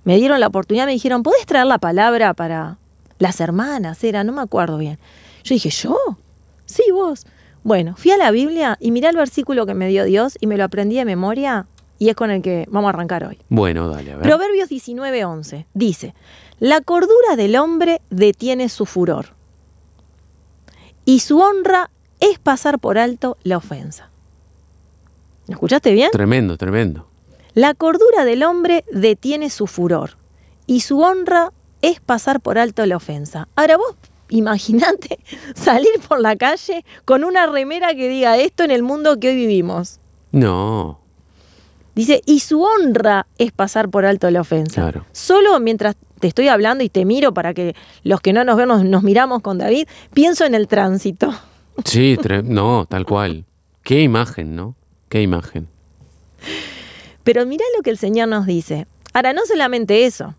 Me 0.03 0.17
dieron 0.17 0.39
la 0.39 0.47
oportunidad, 0.47 0.85
me 0.85 0.91
dijeron, 0.91 1.23
¿podés 1.23 1.45
traer 1.45 1.65
la 1.65 1.77
palabra 1.77 2.33
para 2.33 2.77
las 3.23 3.39
hermanas 3.39 4.03
era, 4.03 4.23
no 4.23 4.33
me 4.33 4.41
acuerdo 4.41 4.77
bien. 4.77 4.99
Yo 5.43 5.55
dije, 5.55 5.69
¿yo? 5.69 5.97
Sí, 6.65 6.83
vos. 6.91 7.25
Bueno, 7.63 7.95
fui 7.95 8.11
a 8.11 8.17
la 8.17 8.31
Biblia 8.31 8.77
y 8.79 8.91
miré 8.91 9.07
el 9.07 9.15
versículo 9.15 9.65
que 9.65 9.73
me 9.73 9.87
dio 9.87 10.03
Dios 10.03 10.37
y 10.41 10.47
me 10.47 10.57
lo 10.57 10.65
aprendí 10.65 10.95
de 10.95 11.05
memoria 11.05 11.67
y 11.97 12.09
es 12.09 12.15
con 12.15 12.31
el 12.31 12.41
que 12.41 12.65
vamos 12.69 12.89
a 12.89 12.89
arrancar 12.89 13.23
hoy. 13.23 13.39
Bueno, 13.47 13.87
dale, 13.87 14.11
a 14.11 14.17
ver. 14.17 14.23
Proverbios 14.23 14.69
19:11 14.69 15.67
dice, 15.73 16.13
la 16.59 16.81
cordura 16.81 17.37
del 17.37 17.55
hombre 17.55 18.01
detiene 18.09 18.67
su 18.67 18.85
furor 18.85 19.27
y 21.05 21.19
su 21.19 21.39
honra 21.39 21.89
es 22.19 22.39
pasar 22.39 22.79
por 22.79 22.97
alto 22.97 23.37
la 23.43 23.55
ofensa. 23.55 24.09
¿Lo 25.47 25.53
escuchaste 25.53 25.93
bien? 25.93 26.09
Tremendo, 26.11 26.57
tremendo. 26.57 27.07
La 27.53 27.73
cordura 27.73 28.25
del 28.25 28.43
hombre 28.43 28.83
detiene 28.91 29.49
su 29.49 29.67
furor 29.67 30.17
y 30.65 30.81
su 30.81 30.99
honra 31.01 31.51
es 31.81 31.99
pasar 31.99 32.41
por 32.41 32.57
alto 32.57 32.85
la 32.85 32.97
ofensa. 32.97 33.47
Ahora 33.55 33.77
vos 33.77 33.95
imaginate 34.29 35.19
salir 35.55 35.99
por 36.07 36.19
la 36.19 36.35
calle 36.35 36.85
con 37.05 37.23
una 37.23 37.45
remera 37.45 37.93
que 37.93 38.09
diga 38.09 38.37
esto 38.37 38.63
en 38.63 38.71
el 38.71 38.83
mundo 38.83 39.19
que 39.19 39.29
hoy 39.29 39.35
vivimos. 39.35 39.99
No, 40.31 41.03
Dice, 41.95 42.21
y 42.25 42.39
su 42.39 42.63
honra 42.63 43.27
es 43.37 43.51
pasar 43.51 43.89
por 43.89 44.05
alto 44.05 44.29
la 44.31 44.41
ofensa. 44.41 44.81
Claro. 44.81 45.05
Solo 45.11 45.59
mientras 45.59 45.95
te 46.19 46.27
estoy 46.27 46.47
hablando 46.47 46.83
y 46.83 46.89
te 46.89 47.05
miro 47.05 47.33
para 47.33 47.53
que 47.53 47.75
los 48.03 48.19
que 48.19 48.33
no 48.33 48.43
nos 48.43 48.57
ven 48.57 48.67
nos, 48.89 49.03
miramos 49.03 49.41
con 49.41 49.57
David, 49.57 49.87
pienso 50.13 50.45
en 50.45 50.55
el 50.55 50.67
tránsito. 50.67 51.33
sí, 51.85 52.17
no, 52.45 52.85
tal 52.89 53.05
cual. 53.05 53.45
Qué 53.83 54.01
imagen, 54.01 54.55
¿no? 54.55 54.75
Qué 55.09 55.21
imagen. 55.21 55.67
Pero 57.23 57.45
mirá 57.45 57.63
lo 57.77 57.83
que 57.83 57.89
el 57.89 57.97
Señor 57.97 58.27
nos 58.27 58.45
dice. 58.45 58.85
Ahora, 59.13 59.33
no 59.33 59.41
solamente 59.45 60.05
eso. 60.05 60.35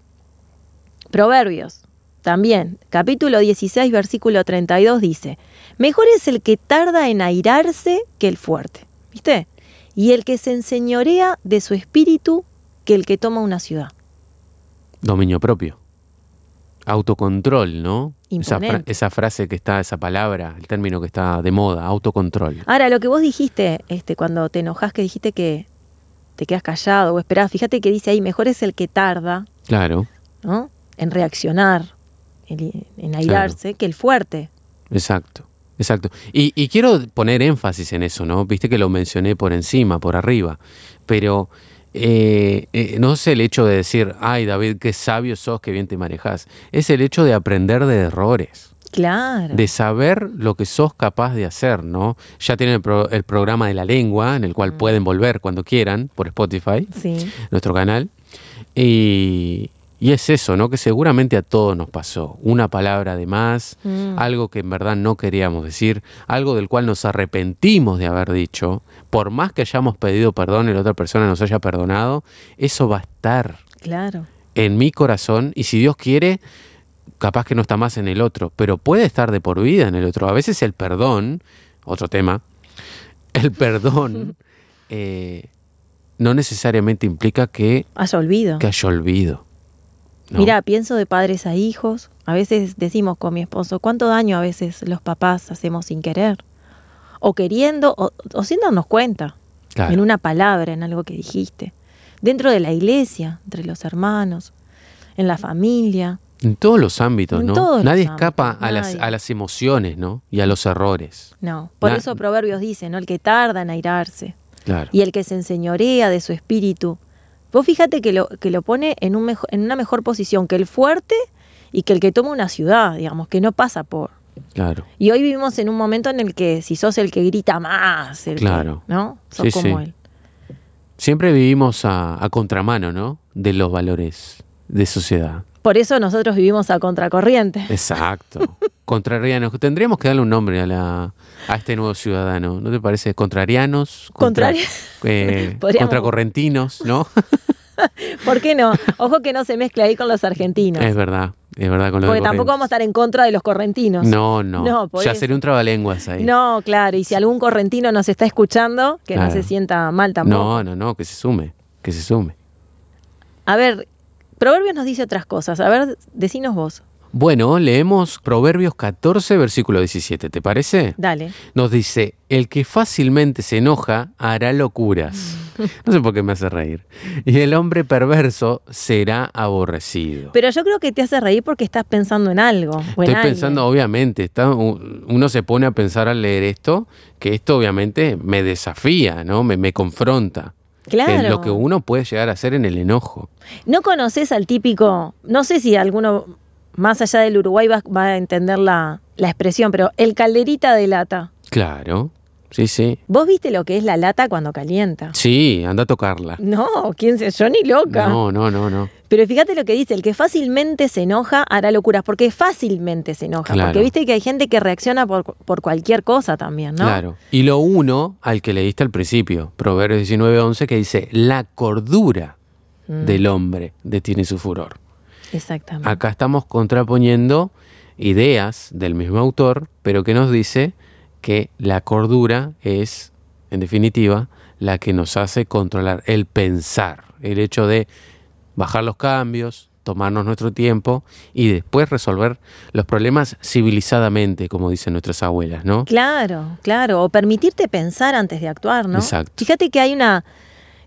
Proverbios, 1.11 1.83
también, 2.23 2.79
capítulo 2.91 3.39
16, 3.39 3.91
versículo 3.93 4.45
32 4.45 5.01
dice, 5.01 5.39
mejor 5.79 6.07
es 6.17 6.27
el 6.29 6.41
que 6.43 6.57
tarda 6.57 7.09
en 7.09 7.21
airarse 7.23 8.01
que 8.19 8.29
el 8.29 8.37
fuerte. 8.37 8.81
¿Viste? 9.13 9.47
Y 9.95 10.13
el 10.13 10.25
que 10.25 10.39
se 10.39 10.53
enseñorea 10.53 11.39
de 11.45 11.61
su 11.61 11.75
espíritu 11.75 12.45
que 12.85 12.95
el 12.95 13.07
que 13.07 13.17
toma 13.17 13.41
una 13.41 13.61
ciudad. 13.61 13.93
Dominio 15.03 15.39
propio. 15.39 15.79
Autocontrol, 16.87 17.83
¿no? 17.83 18.13
Esa, 18.29 18.59
fra- 18.59 18.83
esa 18.87 19.11
frase 19.11 19.47
que 19.49 19.55
está, 19.57 19.79
esa 19.81 19.97
palabra, 19.97 20.57
el 20.59 20.67
término 20.67 21.01
que 21.01 21.07
está 21.07 21.41
de 21.41 21.51
moda, 21.53 21.87
autocontrol. 21.87 22.63
Ahora, 22.67 22.89
lo 22.91 22.99
que 23.01 23.09
vos 23.09 23.21
dijiste, 23.23 23.79
este, 23.89 24.17
cuando 24.17 24.49
te 24.49 24.59
enojás, 24.59 24.93
que 24.93 25.01
dijiste 25.03 25.33
que 25.33 25.67
te 26.37 26.47
quedas 26.47 26.63
callado 26.63 27.15
o 27.15 27.19
esperás, 27.19 27.51
fíjate 27.51 27.81
que 27.81 27.91
dice 27.91 28.11
ahí, 28.11 28.21
mejor 28.21 28.49
es 28.49 28.63
el 28.63 28.75
que 28.75 28.89
tarda, 28.89 29.47
Claro, 29.67 30.07
¿no? 30.43 30.71
En 30.97 31.11
reaccionar, 31.11 31.95
en, 32.49 33.15
airarse, 33.15 33.75
que 33.75 33.87
el 33.87 33.95
fuerte. 33.95 34.49
exacto. 34.91 35.45
Exacto. 35.77 36.09
Y, 36.33 36.53
y 36.55 36.69
quiero 36.69 37.01
poner 37.15 37.43
énfasis 37.43 37.93
en 37.95 38.05
eso, 38.05 38.25
¿no? 38.25 38.45
Viste 38.47 38.69
que 38.69 38.79
lo 38.79 38.89
mencioné 38.89 39.35
por 39.35 39.53
encima, 39.53 39.99
por 39.99 40.15
arriba. 40.15 40.61
Pero 41.05 41.49
eh, 41.95 42.67
eh, 42.73 42.97
no 43.01 43.15
es 43.15 43.27
el 43.27 43.41
hecho 43.41 43.65
de 43.65 43.77
decir, 43.77 44.15
ay 44.21 44.47
David, 44.47 44.77
qué 44.79 44.93
sabio 44.93 45.35
sos, 45.35 45.61
qué 45.61 45.73
bien 45.73 45.89
te 45.89 45.97
manejas. 45.97 46.47
Es 46.71 46.91
el 46.91 47.01
hecho 47.03 47.25
de 47.25 47.35
aprender 47.35 47.87
de 47.87 47.97
errores. 48.03 48.74
Claro. 48.95 49.55
de 49.55 49.67
saber 49.69 50.31
lo 50.37 50.55
que 50.55 50.65
sos 50.67 50.95
capaz 50.95 51.35
de 51.35 51.45
hacer, 51.45 51.83
¿no? 51.85 52.17
Ya 52.39 52.57
tienen 52.57 52.77
el, 52.77 52.81
pro- 52.81 53.11
el 53.11 53.25
programa 53.25 53.67
de 53.69 53.75
la 53.75 53.85
lengua, 53.85 54.37
en 54.37 54.45
el 54.45 54.55
cual 54.55 54.73
pueden 54.75 55.03
volver 55.05 55.41
cuando 55.41 55.65
quieran 55.65 56.09
por 56.15 56.29
Spotify, 56.29 56.87
Sí. 57.01 57.31
nuestro 57.51 57.75
canal. 57.75 58.09
Y, 58.75 59.71
y 60.01 60.13
es 60.13 60.29
eso, 60.31 60.57
¿no? 60.57 60.69
Que 60.69 60.77
seguramente 60.77 61.37
a 61.37 61.43
todos 61.43 61.77
nos 61.77 61.89
pasó. 61.89 62.39
Una 62.43 62.69
palabra 62.69 63.17
de 63.17 63.27
más, 63.27 63.79
Mm. 63.85 64.19
algo 64.19 64.49
que 64.49 64.61
en 64.61 64.71
verdad 64.71 64.97
no 64.97 65.17
queríamos 65.17 65.65
decir, 65.65 66.03
algo 66.27 66.55
del 66.55 66.69
cual 66.69 66.87
nos 66.87 67.05
arrepentimos 67.05 67.99
de 67.99 68.07
haber 68.07 68.33
dicho. 68.33 68.83
Por 69.11 69.31
más 69.31 69.53
que 69.53 69.63
hayamos 69.63 69.97
pedido 69.97 70.33
perdón 70.33 70.69
y 70.69 70.73
la 70.73 70.81
otra 70.81 70.95
persona 70.95 71.27
nos 71.27 71.41
haya 71.43 71.59
perdonado, 71.59 72.25
eso 72.59 72.89
va 72.89 72.99
a 72.99 73.01
estar 73.01 73.59
Claro. 73.81 74.27
en 74.55 74.77
mi 74.77 74.91
corazón 74.91 75.53
y 75.55 75.65
si 75.65 75.79
Dios 75.79 75.97
quiere, 75.97 76.41
capaz 77.25 77.47
que 77.47 77.55
no 77.55 77.63
está 77.63 77.79
más 77.79 77.97
en 77.97 78.07
el 78.07 78.21
otro, 78.21 78.53
pero 78.55 78.77
puede 78.77 79.07
estar 79.07 79.31
de 79.33 79.41
por 79.41 79.59
vida 79.63 79.89
en 79.89 79.95
el 79.95 80.05
otro. 80.05 80.29
A 80.29 80.33
veces 80.33 80.61
el 80.61 80.75
perdón, 80.75 81.43
otro 81.87 82.07
tema, 82.09 82.43
el 83.33 83.51
perdón 83.51 84.37
eh, 84.91 85.49
no 86.19 86.35
necesariamente 86.35 87.07
implica 87.07 87.47
que, 87.47 87.87
Haya 87.95 88.19
olvido. 88.19 88.59
que 88.59 88.67
haya 88.67 88.89
olvido. 88.91 89.47
¿no? 90.29 90.39
Mira, 90.39 90.61
pienso 90.61 90.97
de 90.97 91.07
padres 91.07 91.47
a 91.47 91.55
hijos. 91.55 92.11
A 92.27 92.35
veces 92.35 92.77
decimos 92.77 93.17
con 93.17 93.33
mi 93.33 93.41
esposo, 93.41 93.79
¿cuánto 93.79 94.07
daño 94.07 94.37
a 94.37 94.43
veces 94.43 94.87
los 94.87 95.01
papás 95.01 95.51
hacemos 95.51 95.87
sin 95.87 96.03
querer? 96.03 96.45
O 97.21 97.33
queriendo, 97.33 97.95
o, 97.97 98.13
o 98.35 98.45
sin 98.45 98.61
darnos 98.61 98.85
cuenta. 98.85 99.35
Claro. 99.73 99.95
En 99.95 100.01
una 100.01 100.19
palabra, 100.19 100.75
en 100.75 100.83
algo 100.83 101.05
que 101.05 101.15
dijiste. 101.15 101.73
Dentro 102.21 102.51
de 102.51 102.61
la 102.61 102.73
iglesia, 102.73 103.41
entre 103.45 103.65
los 103.65 103.87
hermanos, 103.87 104.53
en 105.17 105.27
la 105.27 105.39
familia. 105.39 106.19
En 106.45 106.57
todos 106.57 106.79
los 106.79 107.01
ámbitos, 107.01 107.41
En 107.41 107.47
¿no? 107.47 107.83
Nadie 107.83 108.03
ámbitos, 108.03 108.15
escapa 108.17 108.51
a 108.61 108.71
las, 108.71 108.95
a 108.97 109.11
las 109.11 109.31
emociones, 109.31 109.97
¿no? 109.99 110.23
Y 110.31 110.41
a 110.41 110.47
los 110.47 110.65
errores. 110.67 111.35
No, 111.41 111.71
por 111.79 111.91
Na- 111.91 111.97
eso 111.97 112.15
Proverbios 112.17 112.61
dice, 112.61 112.89
¿no? 112.91 112.99
El 112.99 113.07
que 113.07 113.19
tarda 113.19 113.63
en 113.63 113.71
airarse 113.71 114.35
Claro. 114.65 114.89
y 114.93 115.01
el 115.03 115.11
que 115.13 115.25
se 115.25 115.35
enseñorea 115.35 116.09
de 116.11 116.21
su 116.21 116.33
espíritu. 116.33 116.99
Vos 117.53 117.65
fíjate 117.67 118.01
que 118.01 118.13
lo, 118.13 118.29
que 118.29 118.51
lo 118.51 118.63
pone 118.63 118.97
en, 119.01 119.17
un 119.17 119.25
mejo- 119.25 119.47
en 119.51 119.63
una 119.63 119.77
mejor 119.77 120.03
posición 120.03 120.47
que 120.47 120.57
el 120.57 120.67
fuerte 120.67 121.15
y 121.73 121.83
que 121.83 121.93
el 121.93 122.01
que 122.01 122.13
toma 122.13 122.31
una 122.31 122.49
ciudad, 122.49 122.97
digamos, 122.97 123.29
que 123.29 123.41
no 123.41 123.53
pasa 123.53 123.83
por. 123.85 124.11
Claro. 124.53 124.85
Y 124.99 125.13
hoy 125.13 125.23
vivimos 125.23 125.59
en 125.59 125.69
un 125.69 125.77
momento 125.77 126.11
en 126.11 126.19
el 126.21 126.35
que 126.35 126.61
si 126.63 126.75
sos 126.77 126.99
el 126.99 127.11
que 127.11 127.23
grita 127.25 127.61
más, 127.61 128.27
el 128.27 128.35
que- 128.35 128.41
Claro. 128.41 128.83
¿no? 128.89 129.19
Sos 129.31 129.47
Sí, 129.47 129.53
como 129.53 129.79
sí. 129.79 129.85
él. 129.85 129.95
Siempre 130.97 131.33
vivimos 131.33 131.85
a, 131.85 132.23
a 132.25 132.29
contramano, 132.31 132.93
¿no? 132.93 133.19
De 133.35 133.53
los 133.53 133.71
valores 133.71 134.43
de 134.69 134.87
sociedad. 134.87 135.43
Por 135.65 135.79
eso 135.79 135.99
nosotros 135.99 136.37
vivimos 136.37 136.69
a 136.71 136.79
contracorriente. 136.79 137.65
Exacto. 137.71 138.59
Contrarianos. 138.85 139.59
Tendríamos 139.59 139.97
que 139.97 140.09
darle 140.09 140.21
un 140.21 140.29
nombre 140.29 140.61
a, 140.61 140.67
la, 140.67 141.15
a 141.49 141.57
este 141.57 141.75
nuevo 141.75 141.95
ciudadano. 141.95 142.61
¿No 142.61 142.71
te 142.71 142.79
parece? 142.81 143.15
Contrarianos. 143.15 144.11
Contra, 144.13 144.53
Contrari- 144.53 144.69
eh, 145.05 145.57
contracorrentinos, 145.79 146.85
¿no? 146.85 147.07
¿Por 148.27 148.43
qué 148.43 148.55
no? 148.55 148.75
Ojo 148.99 149.23
que 149.23 149.33
no 149.33 149.47
se 149.47 149.57
mezcle 149.57 149.85
ahí 149.85 149.97
con 149.97 150.07
los 150.07 150.23
argentinos. 150.23 150.85
es 150.85 150.95
verdad. 150.95 151.33
Es 151.57 151.71
verdad 151.71 151.91
con 151.93 152.03
lo 152.03 152.09
de 152.09 152.13
porque 152.19 152.29
tampoco 152.29 152.49
vamos 152.49 152.65
a 152.65 152.67
estar 152.67 152.83
en 152.83 152.93
contra 152.93 153.25
de 153.25 153.33
los 153.33 153.41
correntinos. 153.43 154.07
No, 154.07 154.43
no. 154.43 154.65
No, 154.65 154.91
ya 155.03 155.13
eso. 155.13 155.21
sería 155.21 155.35
un 155.35 155.41
trabalenguas 155.41 156.09
ahí. 156.09 156.25
No, 156.25 156.61
claro, 156.63 156.99
y 156.99 157.05
si 157.05 157.15
algún 157.15 157.39
correntino 157.39 157.91
nos 157.91 158.11
está 158.11 158.27
escuchando, 158.27 159.01
que 159.07 159.17
no 159.17 159.31
se 159.31 159.43
sienta 159.43 159.91
mal 159.93 160.13
tampoco. 160.13 160.37
no, 160.37 160.63
no, 160.63 160.77
no, 160.77 160.95
que 160.95 161.07
se 161.07 161.15
sume. 161.15 161.55
Que 161.81 161.91
se 161.91 162.03
sume. 162.03 162.37
A 163.47 163.57
ver, 163.57 163.89
Proverbios 164.45 164.75
nos 164.75 164.85
dice 164.85 165.03
otras 165.03 165.25
cosas. 165.25 165.59
A 165.61 165.71
ver, 165.71 165.97
decinos 166.13 166.55
vos. 166.55 166.83
Bueno, 167.13 167.59
leemos 167.61 168.19
Proverbios 168.19 168.75
14, 168.75 169.37
versículo 169.39 169.79
17. 169.79 170.29
¿Te 170.29 170.43
parece? 170.43 170.95
Dale. 170.99 171.33
Nos 171.55 171.71
dice, 171.71 172.17
el 172.29 172.49
que 172.49 172.65
fácilmente 172.65 173.41
se 173.43 173.57
enoja 173.59 174.11
hará 174.19 174.53
locuras. 174.53 175.39
No 175.87 175.93
sé 175.93 176.01
por 176.01 176.13
qué 176.13 176.25
me 176.25 176.33
hace 176.33 176.49
reír. 176.49 176.85
Y 177.25 177.39
el 177.39 177.55
hombre 177.55 177.85
perverso 177.85 178.63
será 178.69 179.31
aborrecido. 179.33 180.33
Pero 180.33 180.51
yo 180.51 180.65
creo 180.65 180.81
que 180.81 180.91
te 180.91 181.01
hace 181.03 181.21
reír 181.21 181.45
porque 181.45 181.63
estás 181.63 181.85
pensando 181.85 182.33
en 182.33 182.41
algo. 182.41 182.73
o 182.73 182.81
en 182.81 182.87
Estoy 182.89 183.05
alguien. 183.07 183.23
pensando, 183.23 183.65
obviamente, 183.65 184.25
está- 184.25 184.53
uno 184.53 185.29
se 185.29 185.45
pone 185.45 185.67
a 185.67 185.71
pensar 185.71 186.09
al 186.09 186.21
leer 186.23 186.43
esto, 186.43 186.89
que 187.21 187.35
esto 187.35 187.57
obviamente 187.57 188.19
me 188.21 188.43
desafía, 188.43 189.23
¿no? 189.23 189.45
Me, 189.45 189.57
me 189.57 189.73
confronta. 189.73 190.55
Claro. 190.89 191.13
En 191.13 191.31
lo 191.31 191.41
que 191.41 191.51
uno 191.51 191.81
puede 191.81 192.05
llegar 192.05 192.29
a 192.29 192.33
hacer 192.33 192.55
en 192.55 192.65
el 192.65 192.77
enojo. 192.79 193.29
No 193.67 193.83
conoces 193.83 194.33
al 194.33 194.47
típico, 194.47 195.15
no 195.23 195.45
sé 195.45 195.61
si 195.61 195.77
alguno 195.77 196.27
más 196.77 197.01
allá 197.01 197.21
del 197.21 197.39
Uruguay 197.39 197.69
va, 197.69 197.83
va 197.95 198.05
a 198.07 198.17
entender 198.17 198.59
la, 198.59 199.01
la 199.17 199.29
expresión, 199.29 199.71
pero 199.71 199.91
el 199.97 200.15
calderita 200.15 200.75
de 200.75 200.87
lata. 200.87 201.31
Claro, 201.51 202.11
sí, 202.51 202.67
sí. 202.67 202.99
¿Vos 203.07 203.27
viste 203.27 203.51
lo 203.51 203.65
que 203.65 203.77
es 203.77 203.85
la 203.85 203.97
lata 203.97 204.29
cuando 204.29 204.53
calienta? 204.53 205.11
Sí, 205.15 205.65
anda 205.67 205.85
a 205.85 205.87
tocarla. 205.87 206.37
No, 206.41 206.67
quién 206.97 207.19
sé, 207.19 207.31
yo 207.31 207.49
ni 207.49 207.63
loca. 207.63 208.09
No, 208.09 208.33
no, 208.33 208.51
no, 208.51 208.71
no. 208.71 208.89
Pero 209.17 209.29
fíjate 209.29 209.55
lo 209.55 209.65
que 209.65 209.75
dice, 209.75 209.95
el 209.95 210.03
que 210.03 210.15
fácilmente 210.15 210.89
se 210.89 211.03
enoja 211.03 211.45
hará 211.49 211.71
locuras, 211.71 212.03
porque 212.03 212.31
fácilmente 212.31 213.15
se 213.15 213.27
enoja, 213.27 213.55
Claro. 213.55 213.69
porque 213.71 213.83
viste 213.85 214.07
que 214.07 214.13
hay 214.15 214.21
gente 214.21 214.49
que 214.49 214.59
reacciona 214.61 215.07
por, 215.07 215.23
por 215.25 215.61
cualquier 215.61 216.03
cosa 216.03 216.37
también, 216.37 216.75
¿no? 216.75 216.85
Claro. 216.85 217.17
Y 217.31 217.43
lo 217.43 217.59
uno 217.59 218.17
al 218.23 218.43
que 218.43 218.53
leíste 218.53 218.83
al 218.83 218.91
principio, 218.91 219.53
Proverbios 219.57 219.99
19, 220.01 220.41
11, 220.41 220.67
que 220.67 220.77
dice, 220.77 221.09
la 221.13 221.45
cordura 221.45 222.37
Mm, 222.87 223.05
del 223.07 223.27
hombre 223.27 223.73
detiene 223.83 224.25
su 224.25 224.39
furor. 224.39 224.77
Exactamente. 225.33 225.89
Acá 225.89 226.09
estamos 226.11 226.45
contraponiendo 226.45 227.51
ideas 227.97 228.69
del 228.73 228.95
mismo 228.95 229.19
autor, 229.19 229.69
pero 229.83 230.05
que 230.05 230.15
nos 230.15 230.31
dice 230.31 230.75
que 231.21 231.49
la 231.59 231.81
cordura 231.81 232.53
es, 232.63 233.13
en 233.51 233.61
definitiva, 233.61 234.29
la 234.59 234.79
que 234.79 234.93
nos 234.93 235.17
hace 235.17 235.47
controlar 235.47 236.03
el 236.07 236.27
pensar, 236.27 237.05
el 237.23 237.39
hecho 237.39 237.67
de 237.67 237.89
bajar 238.57 238.85
los 238.85 238.97
cambios, 238.97 239.69
tomarnos 239.85 240.25
nuestro 240.25 240.51
tiempo 240.53 241.05
y 241.35 241.49
después 241.49 241.91
resolver 241.91 242.39
los 242.73 242.85
problemas 242.87 243.37
civilizadamente, 243.43 244.49
como 244.49 244.71
dicen 244.71 244.95
nuestras 244.95 245.23
abuelas, 245.23 245.65
¿no? 245.65 245.85
Claro, 245.85 246.59
claro, 246.63 247.03
o 247.03 247.09
permitirte 247.11 247.69
pensar 247.69 248.15
antes 248.15 248.41
de 248.41 248.49
actuar, 248.49 248.89
¿no? 248.89 248.99
Exacto. 248.99 249.33
Fíjate 249.37 249.71
que 249.71 249.81
hay 249.81 249.93
una 249.93 250.25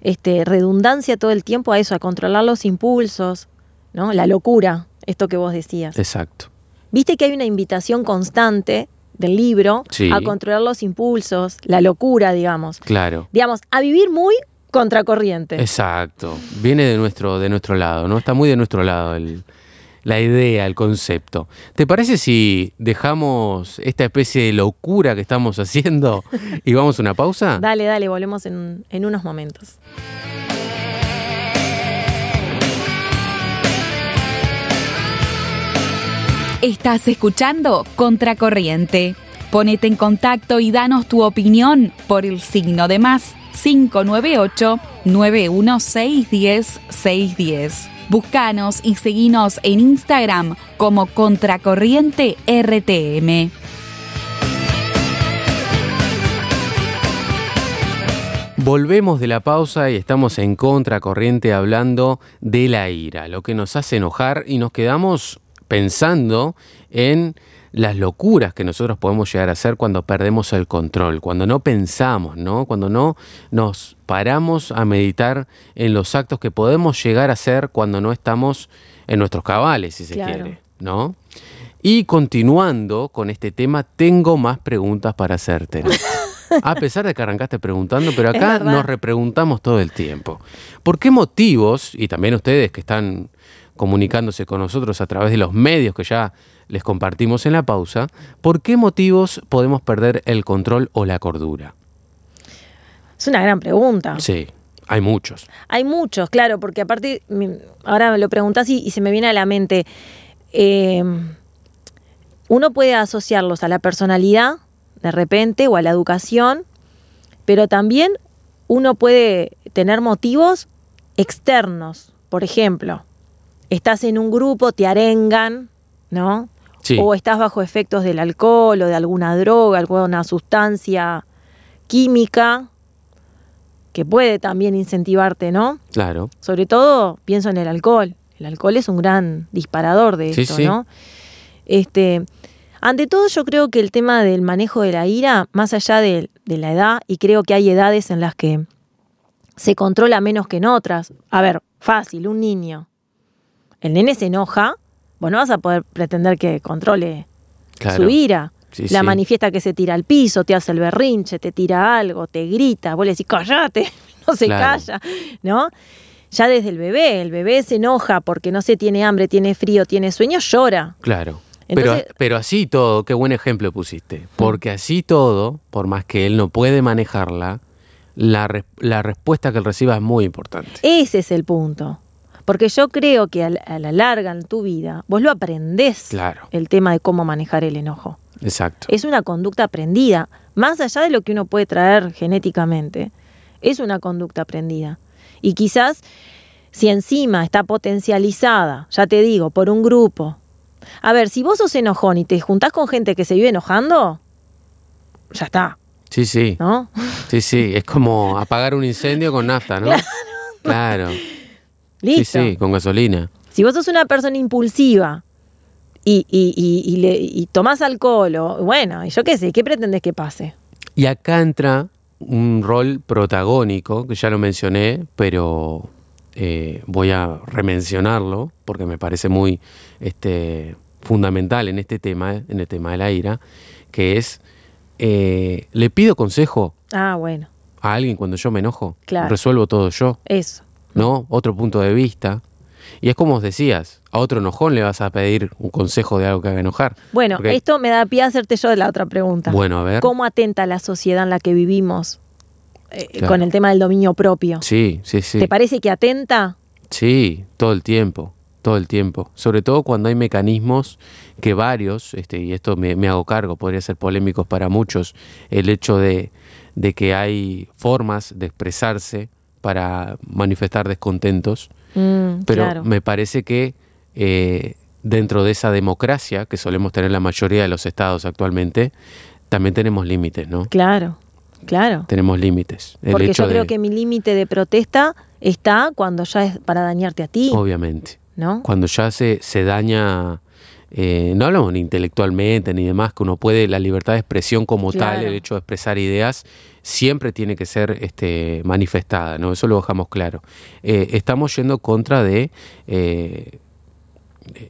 este, 0.01 0.43
redundancia 0.45 1.15
todo 1.17 1.31
el 1.31 1.43
tiempo 1.43 1.71
a 1.71 1.79
eso, 1.79 1.95
a 1.95 1.99
controlar 1.99 2.43
los 2.43 2.65
impulsos, 2.65 3.47
¿no? 3.93 4.13
La 4.13 4.27
locura, 4.27 4.87
esto 5.05 5.27
que 5.27 5.37
vos 5.37 5.53
decías. 5.53 5.97
Exacto. 5.97 6.47
Viste 6.91 7.17
que 7.17 7.25
hay 7.25 7.33
una 7.33 7.45
invitación 7.45 8.03
constante 8.03 8.89
del 9.17 9.35
libro 9.35 9.83
Sí. 9.89 10.09
a 10.13 10.21
controlar 10.21 10.61
los 10.61 10.83
impulsos, 10.83 11.57
la 11.63 11.81
locura, 11.81 12.33
digamos. 12.33 12.79
Claro. 12.79 13.27
Digamos, 13.31 13.61
a 13.71 13.81
vivir 13.81 14.09
muy 14.09 14.35
contracorriente. 14.71 15.59
Exacto. 15.59 16.37
Viene 16.61 16.83
de 16.83 16.97
nuestro, 16.97 17.39
de 17.39 17.49
nuestro 17.49 17.75
lado, 17.75 18.07
¿no? 18.07 18.17
Está 18.17 18.33
muy 18.33 18.49
de 18.49 18.55
nuestro 18.55 18.83
lado 18.83 19.15
el- 19.15 19.43
la 20.03 20.21
idea, 20.21 20.65
el 20.65 20.73
concepto. 20.73 21.49
¿Te 21.75 21.85
parece 21.85 22.17
si 22.17 22.71
dejamos 22.77 23.79
esta 23.79 24.05
especie 24.05 24.43
de 24.43 24.53
locura 24.53 25.15
que 25.15 25.21
estamos 25.21 25.59
haciendo 25.59 26.23
y 26.63 26.73
vamos 26.73 26.97
a 26.97 27.01
una 27.01 27.13
pausa? 27.13 27.59
Dale, 27.59 27.83
dale, 27.83 28.07
volvemos 28.07 28.45
en, 28.45 28.85
en 28.89 29.05
unos 29.05 29.23
momentos. 29.25 29.79
Estás 36.61 37.07
escuchando 37.07 37.85
Contracorriente. 37.95 39.15
Ponete 39.51 39.87
en 39.87 39.95
contacto 39.95 40.59
y 40.59 40.71
danos 40.71 41.07
tu 41.07 41.23
opinión 41.23 41.93
por 42.07 42.25
el 42.25 42.41
signo 42.41 42.87
de 42.87 42.99
más 42.99 43.35
598 43.61 44.79
916 45.05 46.79
610. 46.89 47.89
Búscanos 48.09 48.79
y 48.83 48.95
seguinos 48.95 49.59
en 49.63 49.79
Instagram 49.81 50.55
como 50.77 51.07
Contracorriente 51.07 52.37
RTM. 52.47 53.51
Volvemos 58.57 59.19
de 59.19 59.27
la 59.27 59.39
pausa 59.39 59.89
y 59.91 59.95
estamos 59.95 60.39
en 60.39 60.55
contracorriente 60.55 61.53
hablando 61.53 62.19
de 62.41 62.67
la 62.67 62.89
ira, 62.89 63.27
lo 63.27 63.41
que 63.41 63.53
nos 63.53 63.75
hace 63.77 63.95
enojar 63.95 64.43
y 64.45 64.57
nos 64.57 64.71
quedamos 64.71 65.39
pensando 65.67 66.55
en 66.89 67.35
las 67.77 67.95
locuras 67.95 68.53
que 68.53 68.63
nosotros 68.63 68.97
podemos 68.97 69.31
llegar 69.31 69.49
a 69.49 69.53
hacer 69.53 69.77
cuando 69.77 70.01
perdemos 70.03 70.51
el 70.53 70.67
control, 70.67 71.21
cuando 71.21 71.45
no 71.45 71.59
pensamos, 71.59 72.35
¿no? 72.37 72.65
Cuando 72.65 72.89
no 72.89 73.15
nos 73.51 73.95
paramos 74.05 74.71
a 74.71 74.83
meditar 74.85 75.47
en 75.75 75.93
los 75.93 76.15
actos 76.15 76.39
que 76.39 76.51
podemos 76.51 77.01
llegar 77.03 77.29
a 77.29 77.33
hacer 77.33 77.69
cuando 77.69 78.01
no 78.01 78.11
estamos 78.11 78.69
en 79.07 79.19
nuestros 79.19 79.43
cabales, 79.43 79.95
si 79.95 80.05
se 80.05 80.15
Claro. 80.15 80.33
quiere, 80.33 80.59
¿no? 80.79 81.15
Y 81.81 82.05
continuando 82.05 83.09
con 83.09 83.29
este 83.29 83.51
tema, 83.51 83.83
tengo 83.83 84.35
más 84.37 84.57
preguntas 84.59 85.13
para 85.13 85.35
hacerte. 85.35 85.83
A 86.63 86.75
pesar 86.75 87.05
de 87.05 87.13
que 87.13 87.21
arrancaste 87.21 87.59
preguntando, 87.59 88.11
pero 88.15 88.29
acá 88.29 88.59
nos 88.59 88.85
repreguntamos 88.85 89.61
todo 89.61 89.79
el 89.81 89.91
tiempo. 89.91 90.39
¿Por 90.81 90.97
qué 90.97 91.11
motivos, 91.11 91.91
y 91.93 92.07
también 92.07 92.33
ustedes 92.35 92.71
que 92.71 92.79
están 92.79 93.29
comunicándose 93.77 94.45
con 94.45 94.59
nosotros 94.59 94.99
a 94.99 95.07
través 95.07 95.31
de 95.31 95.37
los 95.37 95.53
medios 95.53 95.95
que 95.95 96.03
ya 96.03 96.33
les 96.67 96.83
compartimos 96.83 97.45
en 97.45 97.53
la 97.53 97.63
pausa, 97.63 98.07
¿por 98.41 98.61
qué 98.61 98.75
motivos 98.75 99.41
podemos 99.47 99.81
perder 99.81 100.21
el 100.25 100.43
control 100.43 100.89
o 100.93 101.05
la 101.05 101.19
cordura? 101.19 101.75
Es 103.17 103.27
una 103.27 103.41
gran 103.41 103.59
pregunta. 103.59 104.19
Sí, 104.19 104.47
hay 104.87 105.01
muchos. 105.01 105.47
Hay 105.69 105.83
muchos, 105.83 106.29
claro, 106.29 106.59
porque 106.59 106.81
aparte, 106.81 107.23
ahora 107.83 108.11
me 108.11 108.17
lo 108.17 108.29
preguntás 108.29 108.69
y, 108.69 108.79
y 108.79 108.91
se 108.91 109.01
me 109.01 109.11
viene 109.11 109.27
a 109.27 109.33
la 109.33 109.45
mente, 109.45 109.85
eh, 110.51 111.03
uno 112.47 112.71
puede 112.71 112.95
asociarlos 112.95 113.63
a 113.63 113.67
la 113.67 113.79
personalidad, 113.79 114.57
de 115.01 115.11
repente, 115.11 115.67
o 115.67 115.75
a 115.75 115.81
la 115.81 115.89
educación, 115.89 116.65
pero 117.45 117.67
también 117.67 118.13
uno 118.67 118.95
puede 118.95 119.57
tener 119.73 120.01
motivos 120.01 120.67
externos. 121.17 122.13
Por 122.29 122.43
ejemplo, 122.43 123.03
estás 123.69 124.03
en 124.03 124.17
un 124.17 124.31
grupo, 124.31 124.71
te 124.71 124.87
arengan, 124.87 125.69
¿no? 126.09 126.49
Sí. 126.81 126.97
O 127.01 127.13
estás 127.13 127.37
bajo 127.37 127.61
efectos 127.61 128.03
del 128.03 128.19
alcohol 128.19 128.81
o 128.81 128.85
de 128.87 128.95
alguna 128.95 129.35
droga, 129.37 129.79
alguna 129.79 130.23
sustancia 130.23 131.25
química 131.87 132.69
que 133.91 134.05
puede 134.05 134.39
también 134.39 134.75
incentivarte, 134.75 135.51
¿no? 135.51 135.79
Claro, 135.91 136.29
Sobre 136.39 136.65
todo 136.65 137.19
pienso 137.25 137.49
en 137.49 137.57
el 137.57 137.67
alcohol. 137.67 138.15
El 138.39 138.45
alcohol 138.45 138.77
es 138.77 138.87
un 138.87 138.97
gran 138.97 139.47
disparador 139.51 140.17
de 140.17 140.33
Sí, 140.33 140.41
esto, 140.41 140.55
sí. 140.55 140.65
¿no? 140.65 140.85
Este, 141.65 142.23
ante 142.79 143.07
todo, 143.07 143.27
yo 143.27 143.43
creo 143.43 143.69
que 143.69 143.79
el 143.79 143.91
tema 143.91 144.23
del 144.23 144.43
manejo 144.43 144.81
de 144.81 144.91
la 144.91 145.07
ira, 145.07 145.47
más 145.51 145.73
allá 145.73 145.99
de, 145.99 146.29
de 146.45 146.57
la 146.57 146.71
edad, 146.71 147.01
y 147.07 147.17
creo 147.17 147.41
que 147.43 147.55
hay 147.55 147.69
edades 147.69 148.11
en 148.11 148.19
las 148.19 148.35
que 148.35 148.65
se 149.55 149.73
controla 149.75 150.21
menos 150.21 150.47
que 150.47 150.57
en 150.57 150.65
otras. 150.65 151.11
A 151.31 151.41
ver, 151.41 151.63
fácil, 151.79 152.27
un 152.27 152.39
niño. 152.39 152.87
El 153.81 153.93
nene 153.93 154.15
se 154.15 154.25
enoja, 154.27 154.75
vos 155.19 155.31
no 155.31 155.37
vas 155.37 155.49
a 155.49 155.57
poder 155.57 155.83
pretender 155.83 156.37
que 156.37 156.59
controle 156.61 157.27
claro. 157.77 158.03
su 158.03 158.09
ira. 158.09 158.51
Sí, 158.71 158.83
la 158.89 158.99
sí. 158.99 159.05
manifiesta 159.05 159.49
que 159.49 159.61
se 159.61 159.73
tira 159.73 159.93
al 159.93 160.03
piso, 160.03 160.43
te 160.43 160.53
hace 160.53 160.71
el 160.73 160.79
berrinche, 160.79 161.39
te 161.39 161.51
tira 161.51 161.97
algo, 161.97 162.27
te 162.27 162.45
grita, 162.47 162.95
vos 162.95 163.05
le 163.05 163.11
decís, 163.13 163.25
callate, 163.25 163.91
no 164.27 164.35
se 164.35 164.45
Claro. 164.45 164.61
calla, 164.85 165.01
¿no? 165.41 165.69
Ya 166.31 166.47
desde 166.49 166.69
el 166.69 166.77
bebé, 166.77 167.21
el 167.21 167.31
bebé 167.31 167.63
se 167.63 167.75
enoja 167.75 168.19
porque 168.19 168.51
no 168.51 168.61
sé, 168.61 168.75
tiene 168.75 169.05
hambre, 169.05 169.27
tiene 169.29 169.55
frío, 169.55 169.85
tiene 169.85 170.11
sueño, 170.11 170.39
llora. 170.39 170.95
Claro. 171.01 171.39
Entonces- 171.69 172.03
pero, 172.03 172.15
pero 172.17 172.35
así 172.37 172.67
todo, 172.67 173.03
qué 173.03 173.13
buen 173.13 173.31
ejemplo 173.31 173.71
pusiste. 173.71 174.27
Porque 174.35 174.69
así 174.71 175.01
todo, 175.03 175.59
por 175.69 175.87
más 175.87 176.03
que 176.05 176.25
él 176.25 176.35
no 176.37 176.49
puede 176.49 176.81
manejarla, 176.81 177.59
la, 178.15 178.63
la 178.79 179.01
respuesta 179.01 179.51
que 179.51 179.59
él 179.59 179.65
reciba 179.65 179.95
es 179.95 180.01
muy 180.01 180.25
importante. 180.25 180.71
Ese 180.83 181.19
es 181.19 181.31
el 181.31 181.45
punto. 181.45 181.99
Porque 182.47 182.69
yo 182.69 182.87
creo 182.87 183.27
que 183.27 183.43
a 183.43 183.49
la 183.77 183.91
larga 183.91 184.31
en 184.31 184.41
tu 184.43 184.61
vida, 184.61 185.03
vos 185.09 185.21
lo 185.21 185.29
aprendés, 185.31 186.05
Claro. 186.11 186.47
el 186.51 186.69
tema 186.69 186.93
de 186.93 187.01
cómo 187.01 187.25
manejar 187.25 187.65
el 187.65 187.75
enojo. 187.75 188.17
Exacto. 188.41 188.87
Es 188.89 189.03
una 189.03 189.21
conducta 189.21 189.65
aprendida, 189.65 190.29
más 190.55 190.79
allá 190.79 191.01
de 191.01 191.09
lo 191.09 191.21
que 191.23 191.33
uno 191.33 191.43
puede 191.43 191.65
traer 191.65 192.13
genéticamente, 192.13 193.11
es 193.59 193.81
una 193.81 193.99
conducta 193.99 194.43
aprendida. 194.43 194.97
Y 195.41 195.55
quizás 195.55 195.99
si 196.71 196.87
encima 196.87 197.43
está 197.43 197.63
potencializada, 197.63 198.87
ya 198.91 199.07
te 199.07 199.21
digo, 199.21 199.49
por 199.49 199.69
un 199.69 199.83
grupo. 199.83 200.37
A 201.01 201.11
ver, 201.11 201.27
si 201.27 201.43
vos 201.43 201.57
sos 201.57 201.75
enojón 201.75 202.17
y 202.17 202.23
te 202.23 202.39
juntás 202.39 202.71
con 202.71 202.87
gente 202.87 203.13
que 203.13 203.25
se 203.25 203.35
vive 203.35 203.49
enojando, 203.49 204.21
ya 205.31 205.45
está, 205.47 205.77
Sí, 206.09 206.25
sí. 206.25 206.55
¿no? 206.61 206.87
Sí, 207.27 207.41
sí. 207.41 207.73
Es 207.75 207.83
como 207.83 208.37
apagar 208.39 208.73
un 208.73 208.85
incendio 208.85 209.33
con 209.33 209.47
nafta, 209.47 209.81
¿no? 209.81 209.89
Claro. 210.63 211.09
Sí, 211.09 211.36
Listo. 212.07 212.39
sí, 212.41 212.55
con 212.57 212.71
gasolina. 212.71 213.29
Si 213.51 213.63
vos 213.63 213.73
sos 213.73 213.87
una 213.87 214.05
persona 214.05 214.37
impulsiva 214.37 215.23
y, 216.05 216.25
y, 216.29 216.53
y, 216.55 216.93
y 216.93 216.97
le- 216.97 217.17
y 217.19 217.47
tomás 217.51 217.81
alcohol, 217.81 218.35
o, 218.37 218.63
bueno, 218.63 219.03
y 219.05 219.09
yo 219.09 219.23
qué 219.23 219.37
sé, 219.37 219.51
¿qué 219.51 219.63
pretendes 219.63 220.01
que 220.01 220.13
pase? 220.13 220.53
Y 220.95 221.05
acá 221.05 221.41
entra 221.41 221.87
un 222.19 222.61
rol 222.63 223.01
protagónico, 223.05 224.07
que 224.07 224.15
ya 224.15 224.29
lo 224.29 224.37
mencioné, 224.39 225.05
pero 225.15 225.89
eh, 226.35 226.81
voy 226.87 227.11
a 227.11 227.39
remencionarlo 227.47 228.51
porque 228.65 228.85
me 228.85 228.97
parece 228.97 229.29
muy 229.29 229.59
este, 229.99 230.75
fundamental 231.01 231.67
en 231.67 231.77
este 231.79 231.99
tema, 231.99 232.33
en 232.47 232.59
el 232.59 232.67
tema 232.67 232.91
de 232.91 232.97
la 232.97 233.11
ira, 233.11 233.39
que 233.91 234.17
es, 234.17 234.39
eh, 234.99 235.67
le 235.73 235.89
pido 235.89 236.15
consejo 236.15 236.73
Ah, 236.93 237.15
bueno, 237.15 237.47
a 237.81 237.93
alguien 237.95 238.15
cuando 238.15 238.35
yo 238.37 238.49
me 238.51 238.59
enojo, 238.59 238.95
Claro. 239.05 239.29
resuelvo 239.29 239.67
todo 239.67 239.89
yo, 239.89 240.19
eso. 240.25 240.63
¿No? 240.93 241.25
Otro 241.29 241.55
punto 241.55 241.79
de 241.81 241.93
vista. 241.93 242.41
Y 243.01 243.09
es 243.09 243.15
como 243.15 243.35
os 243.35 243.41
decías, 243.43 244.01
a 244.11 244.19
otro 244.19 244.39
enojón 244.39 244.73
le 244.73 244.81
vas 244.81 245.01
a 245.01 245.09
pedir 245.09 245.51
un 245.59 245.69
consejo 245.69 246.17
de 246.19 246.25
algo 246.27 246.41
que 246.41 246.47
haga 246.49 246.59
enojar. 246.61 246.95
Bueno, 247.11 247.37
Porque- 247.37 247.55
esto 247.55 247.79
me 247.79 247.89
da 247.89 248.05
pie 248.05 248.21
a 248.23 248.27
hacerte 248.27 248.55
yo 248.55 248.73
la 248.75 248.87
otra 248.87 249.05
pregunta. 249.05 249.51
Bueno, 249.51 249.79
a 249.79 249.83
ver. 249.83 249.99
¿Cómo 250.01 250.23
atenta 250.23 250.65
la 250.65 250.79
sociedad 250.79 251.23
en 251.23 251.29
la 251.29 251.39
que 251.39 251.53
vivimos 251.53 252.19
eh, 252.89 253.05
Claro. 253.11 253.27
con 253.27 253.41
el 253.41 253.51
tema 253.51 253.69
del 253.69 253.79
dominio 253.79 254.13
propio? 254.13 254.61
Sí, 254.61 255.01
sí, 255.03 255.21
sí. 255.21 255.39
¿Te 255.39 255.47
parece 255.49 255.79
que 255.81 255.89
atenta? 255.91 256.55
Sí, 256.89 257.43
todo 257.57 257.73
el 257.73 257.83
tiempo, 257.83 258.33
todo 258.61 258.77
el 258.77 258.87
tiempo. 258.87 259.29
Sobre 259.35 259.61
todo 259.61 259.83
cuando 259.83 260.07
hay 260.07 260.15
mecanismos 260.15 260.97
que 261.41 261.53
varios, 261.53 262.13
este, 262.13 262.39
y 262.39 262.53
esto 262.53 262.77
me, 262.77 262.95
me 262.95 263.09
hago 263.09 263.25
cargo, 263.25 263.57
podría 263.57 263.81
ser 263.81 263.97
polémicos 263.97 264.47
para 264.47 264.69
muchos, 264.69 265.13
el 265.49 265.67
hecho 265.67 265.97
de, 265.97 266.31
de 266.75 266.93
que 266.93 267.13
hay 267.13 267.67
formas 267.75 268.33
de 268.39 268.45
expresarse 268.45 269.27
para 269.61 270.17
manifestar 270.25 270.87
descontentos, 270.87 271.69
Mm, 271.95 272.43
pero 272.45 272.63
claro. 272.63 272.83
me 272.83 273.01
parece 273.01 273.43
que 273.43 273.73
eh, 274.15 274.75
dentro 275.03 275.43
de 275.43 275.51
esa 275.51 275.71
democracia 275.71 276.45
que 276.45 276.57
solemos 276.57 276.91
tener 276.91 277.09
la 277.11 277.19
mayoría 277.19 277.61
de 277.63 277.67
los 277.67 277.85
estados 277.85 278.25
actualmente, 278.25 278.91
también 279.49 279.73
tenemos 279.73 280.05
límites, 280.05 280.47
¿no? 280.47 280.65
Claro, 280.65 281.17
claro. 281.65 282.05
Tenemos 282.07 282.39
límites. 282.39 282.97
El 283.01 283.11
Porque 283.13 283.27
hecho 283.31 283.43
yo 283.43 283.49
creo 283.49 283.61
de- 283.61 283.67
que 283.67 283.79
mi 283.79 283.89
límite 283.89 284.35
de 284.35 284.45
protesta 284.45 285.15
está 285.39 285.91
cuando 285.95 286.23
ya 286.25 286.43
es 286.43 286.59
para 286.59 286.81
dañarte 286.81 287.23
a 287.23 287.27
ti, 287.27 287.51
Obviamente. 287.53 288.19
¿no? 288.35 288.61
Cuando 288.63 288.85
ya 288.87 289.09
se, 289.09 289.39
se 289.41 289.63
daña, 289.63 290.39
eh, 290.91 291.33
no 291.35 291.45
hablamos 291.45 291.73
ni 291.73 291.79
intelectualmente 291.79 292.73
ni 292.73 292.85
demás, 292.85 293.13
que 293.13 293.23
uno 293.23 293.37
puede, 293.37 293.67
la 293.67 293.79
libertad 293.79 294.13
de 294.13 294.19
expresión 294.19 294.65
como 294.65 294.91
tal, 294.93 295.23
el 295.25 295.33
hecho 295.33 295.55
de 295.55 295.59
expresar 295.59 295.97
ideas, 295.97 296.45
siempre 296.81 297.31
tiene 297.33 297.55
que 297.55 297.65
ser 297.65 297.97
este, 298.01 298.61
manifestada, 298.63 299.37
¿no? 299.37 299.51
Eso 299.51 299.67
lo 299.67 299.75
dejamos 299.77 300.07
claro. 300.07 300.41
Eh, 300.83 301.09
estamos 301.11 301.55
yendo 301.55 301.79
contra 301.79 302.23
de 302.23 302.51
eh, 302.87 303.59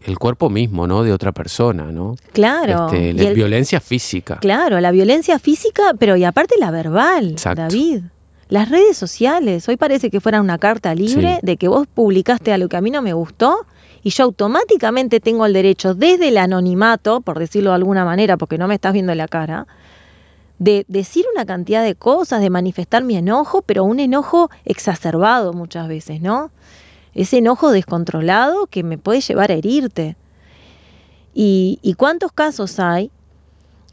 el 0.05 0.17
cuerpo 0.17 0.49
mismo, 0.49 0.87
¿no? 0.87 1.03
De 1.03 1.13
otra 1.13 1.31
persona, 1.31 1.91
¿no? 1.91 2.15
Claro. 2.33 2.87
Este, 2.87 3.13
la 3.13 3.29
el- 3.29 3.35
violencia 3.35 3.79
física. 3.79 4.37
Claro, 4.37 4.79
la 4.79 4.89
violencia 4.91 5.37
física, 5.37 5.93
pero 5.99 6.15
y 6.17 6.23
aparte 6.23 6.55
la 6.59 6.71
verbal, 6.71 7.31
Exacto. 7.33 7.61
David. 7.61 8.01
Las 8.49 8.69
redes 8.69 8.97
sociales, 8.97 9.67
hoy 9.69 9.75
parece 9.77 10.09
que 10.09 10.19
fuera 10.21 10.39
una 10.41 10.57
carta 10.57 10.95
libre 10.95 11.35
Sí. 11.35 11.45
de 11.45 11.57
que 11.57 11.67
vos 11.67 11.85
publicaste 11.93 12.53
algo 12.53 12.69
que 12.69 12.77
a 12.77 12.81
mí 12.81 12.89
no 12.89 13.01
me 13.01 13.11
gustó 13.13 13.67
y 14.07 14.09
yo 14.09 14.23
automáticamente 14.23 15.19
tengo 15.19 15.45
el 15.45 15.51
derecho 15.51 15.93
desde 15.93 16.29
el 16.29 16.37
anonimato, 16.37 17.19
por 17.19 17.39
decirlo 17.39 17.71
de 17.71 17.75
alguna 17.75 18.05
manera, 18.05 18.37
porque 18.37 18.57
no 18.57 18.65
me 18.65 18.75
estás 18.75 18.93
viendo 18.93 19.13
la 19.13 19.27
cara, 19.27 19.67
de 20.59 20.85
decir 20.87 21.25
una 21.35 21.45
cantidad 21.45 21.83
de 21.83 21.93
cosas, 21.93 22.39
de 22.39 22.49
manifestar 22.49 23.03
mi 23.03 23.17
enojo, 23.17 23.63
pero 23.63 23.83
un 23.83 23.99
enojo 23.99 24.49
exacerbado 24.63 25.51
muchas 25.51 25.89
veces, 25.89 26.21
¿no? 26.21 26.51
Ese 27.15 27.39
enojo 27.39 27.71
descontrolado 27.71 28.67
que 28.67 28.81
me 28.81 28.97
puede 28.97 29.19
llevar 29.19 29.51
a 29.51 29.55
herirte. 29.55 30.15
¿Y, 31.33 31.79
y 31.81 31.95
cuántos 31.95 32.31
casos 32.31 32.79
hay 32.79 33.11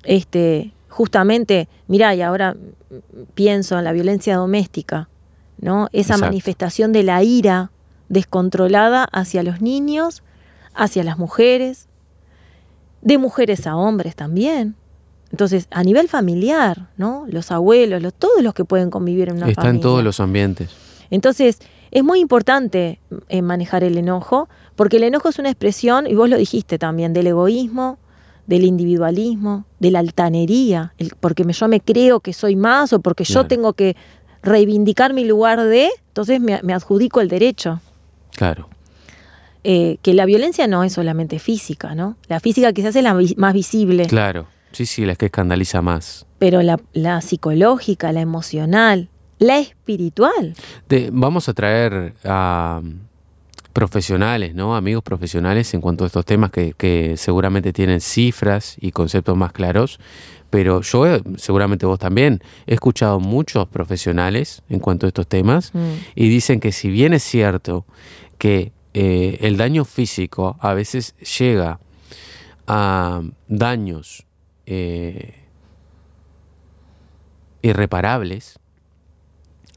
este, 0.04 0.74
justamente, 0.88 1.68
mirá, 1.88 2.14
y 2.14 2.22
ahora 2.22 2.54
pienso 3.34 3.76
en 3.76 3.82
la 3.82 3.90
violencia 3.90 4.36
doméstica, 4.36 5.08
¿no? 5.58 5.88
Esa 5.90 6.14
Exacto. 6.14 6.26
manifestación 6.26 6.92
de 6.92 7.02
la 7.02 7.20
ira 7.24 7.72
descontrolada 8.08 9.04
hacia 9.12 9.42
los 9.42 9.60
niños, 9.60 10.22
hacia 10.74 11.04
las 11.04 11.18
mujeres, 11.18 11.88
de 13.02 13.18
mujeres 13.18 13.66
a 13.66 13.76
hombres 13.76 14.14
también. 14.16 14.74
Entonces, 15.30 15.66
a 15.70 15.82
nivel 15.82 16.08
familiar, 16.08 16.88
¿no? 16.96 17.24
Los 17.28 17.50
abuelos, 17.50 18.00
los, 18.02 18.14
todos 18.14 18.42
los 18.42 18.54
que 18.54 18.64
pueden 18.64 18.90
convivir 18.90 19.28
en 19.28 19.36
una 19.36 19.48
Está 19.48 19.62
familia. 19.62 19.76
en 19.78 19.82
todos 19.82 20.04
los 20.04 20.20
ambientes. 20.20 20.70
Entonces, 21.10 21.58
es 21.90 22.04
muy 22.04 22.20
importante 22.20 23.00
eh, 23.28 23.42
manejar 23.42 23.82
el 23.84 23.98
enojo, 23.98 24.48
porque 24.76 24.96
el 24.98 25.04
enojo 25.04 25.28
es 25.28 25.38
una 25.38 25.50
expresión, 25.50 26.06
y 26.06 26.14
vos 26.14 26.28
lo 26.28 26.36
dijiste 26.36 26.78
también, 26.78 27.12
del 27.12 27.26
egoísmo, 27.26 27.98
del 28.46 28.64
individualismo, 28.64 29.64
de 29.80 29.90
la 29.90 29.98
altanería, 30.00 30.92
el- 30.98 31.12
porque 31.18 31.44
me- 31.44 31.52
yo 31.52 31.66
me 31.68 31.80
creo 31.80 32.20
que 32.20 32.32
soy 32.32 32.56
más 32.56 32.92
o 32.92 33.00
porque 33.00 33.24
yo 33.24 33.46
tengo 33.46 33.72
que 33.72 33.96
reivindicar 34.42 35.14
mi 35.14 35.24
lugar 35.24 35.62
de, 35.62 35.88
entonces 36.08 36.40
me, 36.40 36.60
me 36.62 36.74
adjudico 36.74 37.20
el 37.20 37.28
derecho. 37.28 37.80
Claro. 38.36 38.68
Eh, 39.66 39.96
que 40.02 40.12
la 40.12 40.26
violencia 40.26 40.66
no 40.66 40.84
es 40.84 40.92
solamente 40.92 41.38
física, 41.38 41.94
¿no? 41.94 42.16
La 42.28 42.38
física 42.40 42.72
quizás 42.74 42.94
es 42.96 43.02
la 43.02 43.14
vi- 43.14 43.34
más 43.38 43.54
visible, 43.54 44.06
Claro. 44.06 44.46
Sí, 44.72 44.86
sí, 44.86 45.04
la 45.06 45.14
que 45.14 45.26
escandaliza 45.26 45.80
más. 45.82 46.26
pero 46.38 46.60
la, 46.60 46.78
la 46.92 47.20
psicológica, 47.22 48.12
la 48.12 48.20
emocional, 48.20 49.08
la 49.38 49.58
espiritual. 49.58 50.54
Vamos 51.12 51.48
a 51.48 51.54
traer 51.54 52.12
a 52.24 52.80
mm, 52.82 52.92
profesionales, 53.72 54.54
¿no? 54.54 54.76
Amigos 54.76 55.02
profesionales 55.02 55.72
en 55.74 55.80
cuanto 55.80 56.04
a 56.04 56.06
estos 56.08 56.24
temas 56.24 56.50
que, 56.50 56.74
que 56.76 57.16
seguramente 57.16 57.72
tienen 57.72 58.00
cifras 58.00 58.76
y 58.80 58.90
conceptos 58.92 59.36
más 59.36 59.52
claros. 59.52 59.98
Pero 60.50 60.82
yo, 60.82 61.06
eh, 61.06 61.22
seguramente 61.36 61.84
vos 61.86 61.98
también, 61.98 62.40
he 62.66 62.74
escuchado 62.74 63.18
muchos 63.18 63.66
profesionales 63.68 64.62
en 64.68 64.78
cuanto 64.78 65.06
a 65.06 65.08
estos 65.08 65.26
temas 65.26 65.72
Mm. 65.74 65.78
y 66.14 66.28
dicen 66.28 66.60
que 66.60 66.70
si 66.72 66.90
bien 66.90 67.12
es 67.14 67.22
cierto 67.24 67.84
que 68.44 68.72
eh, 68.92 69.38
el 69.40 69.56
daño 69.56 69.86
físico 69.86 70.58
a 70.60 70.74
veces 70.74 71.14
llega 71.38 71.80
a 72.66 73.22
daños 73.48 74.26
eh, 74.66 75.46
irreparables, 77.62 78.58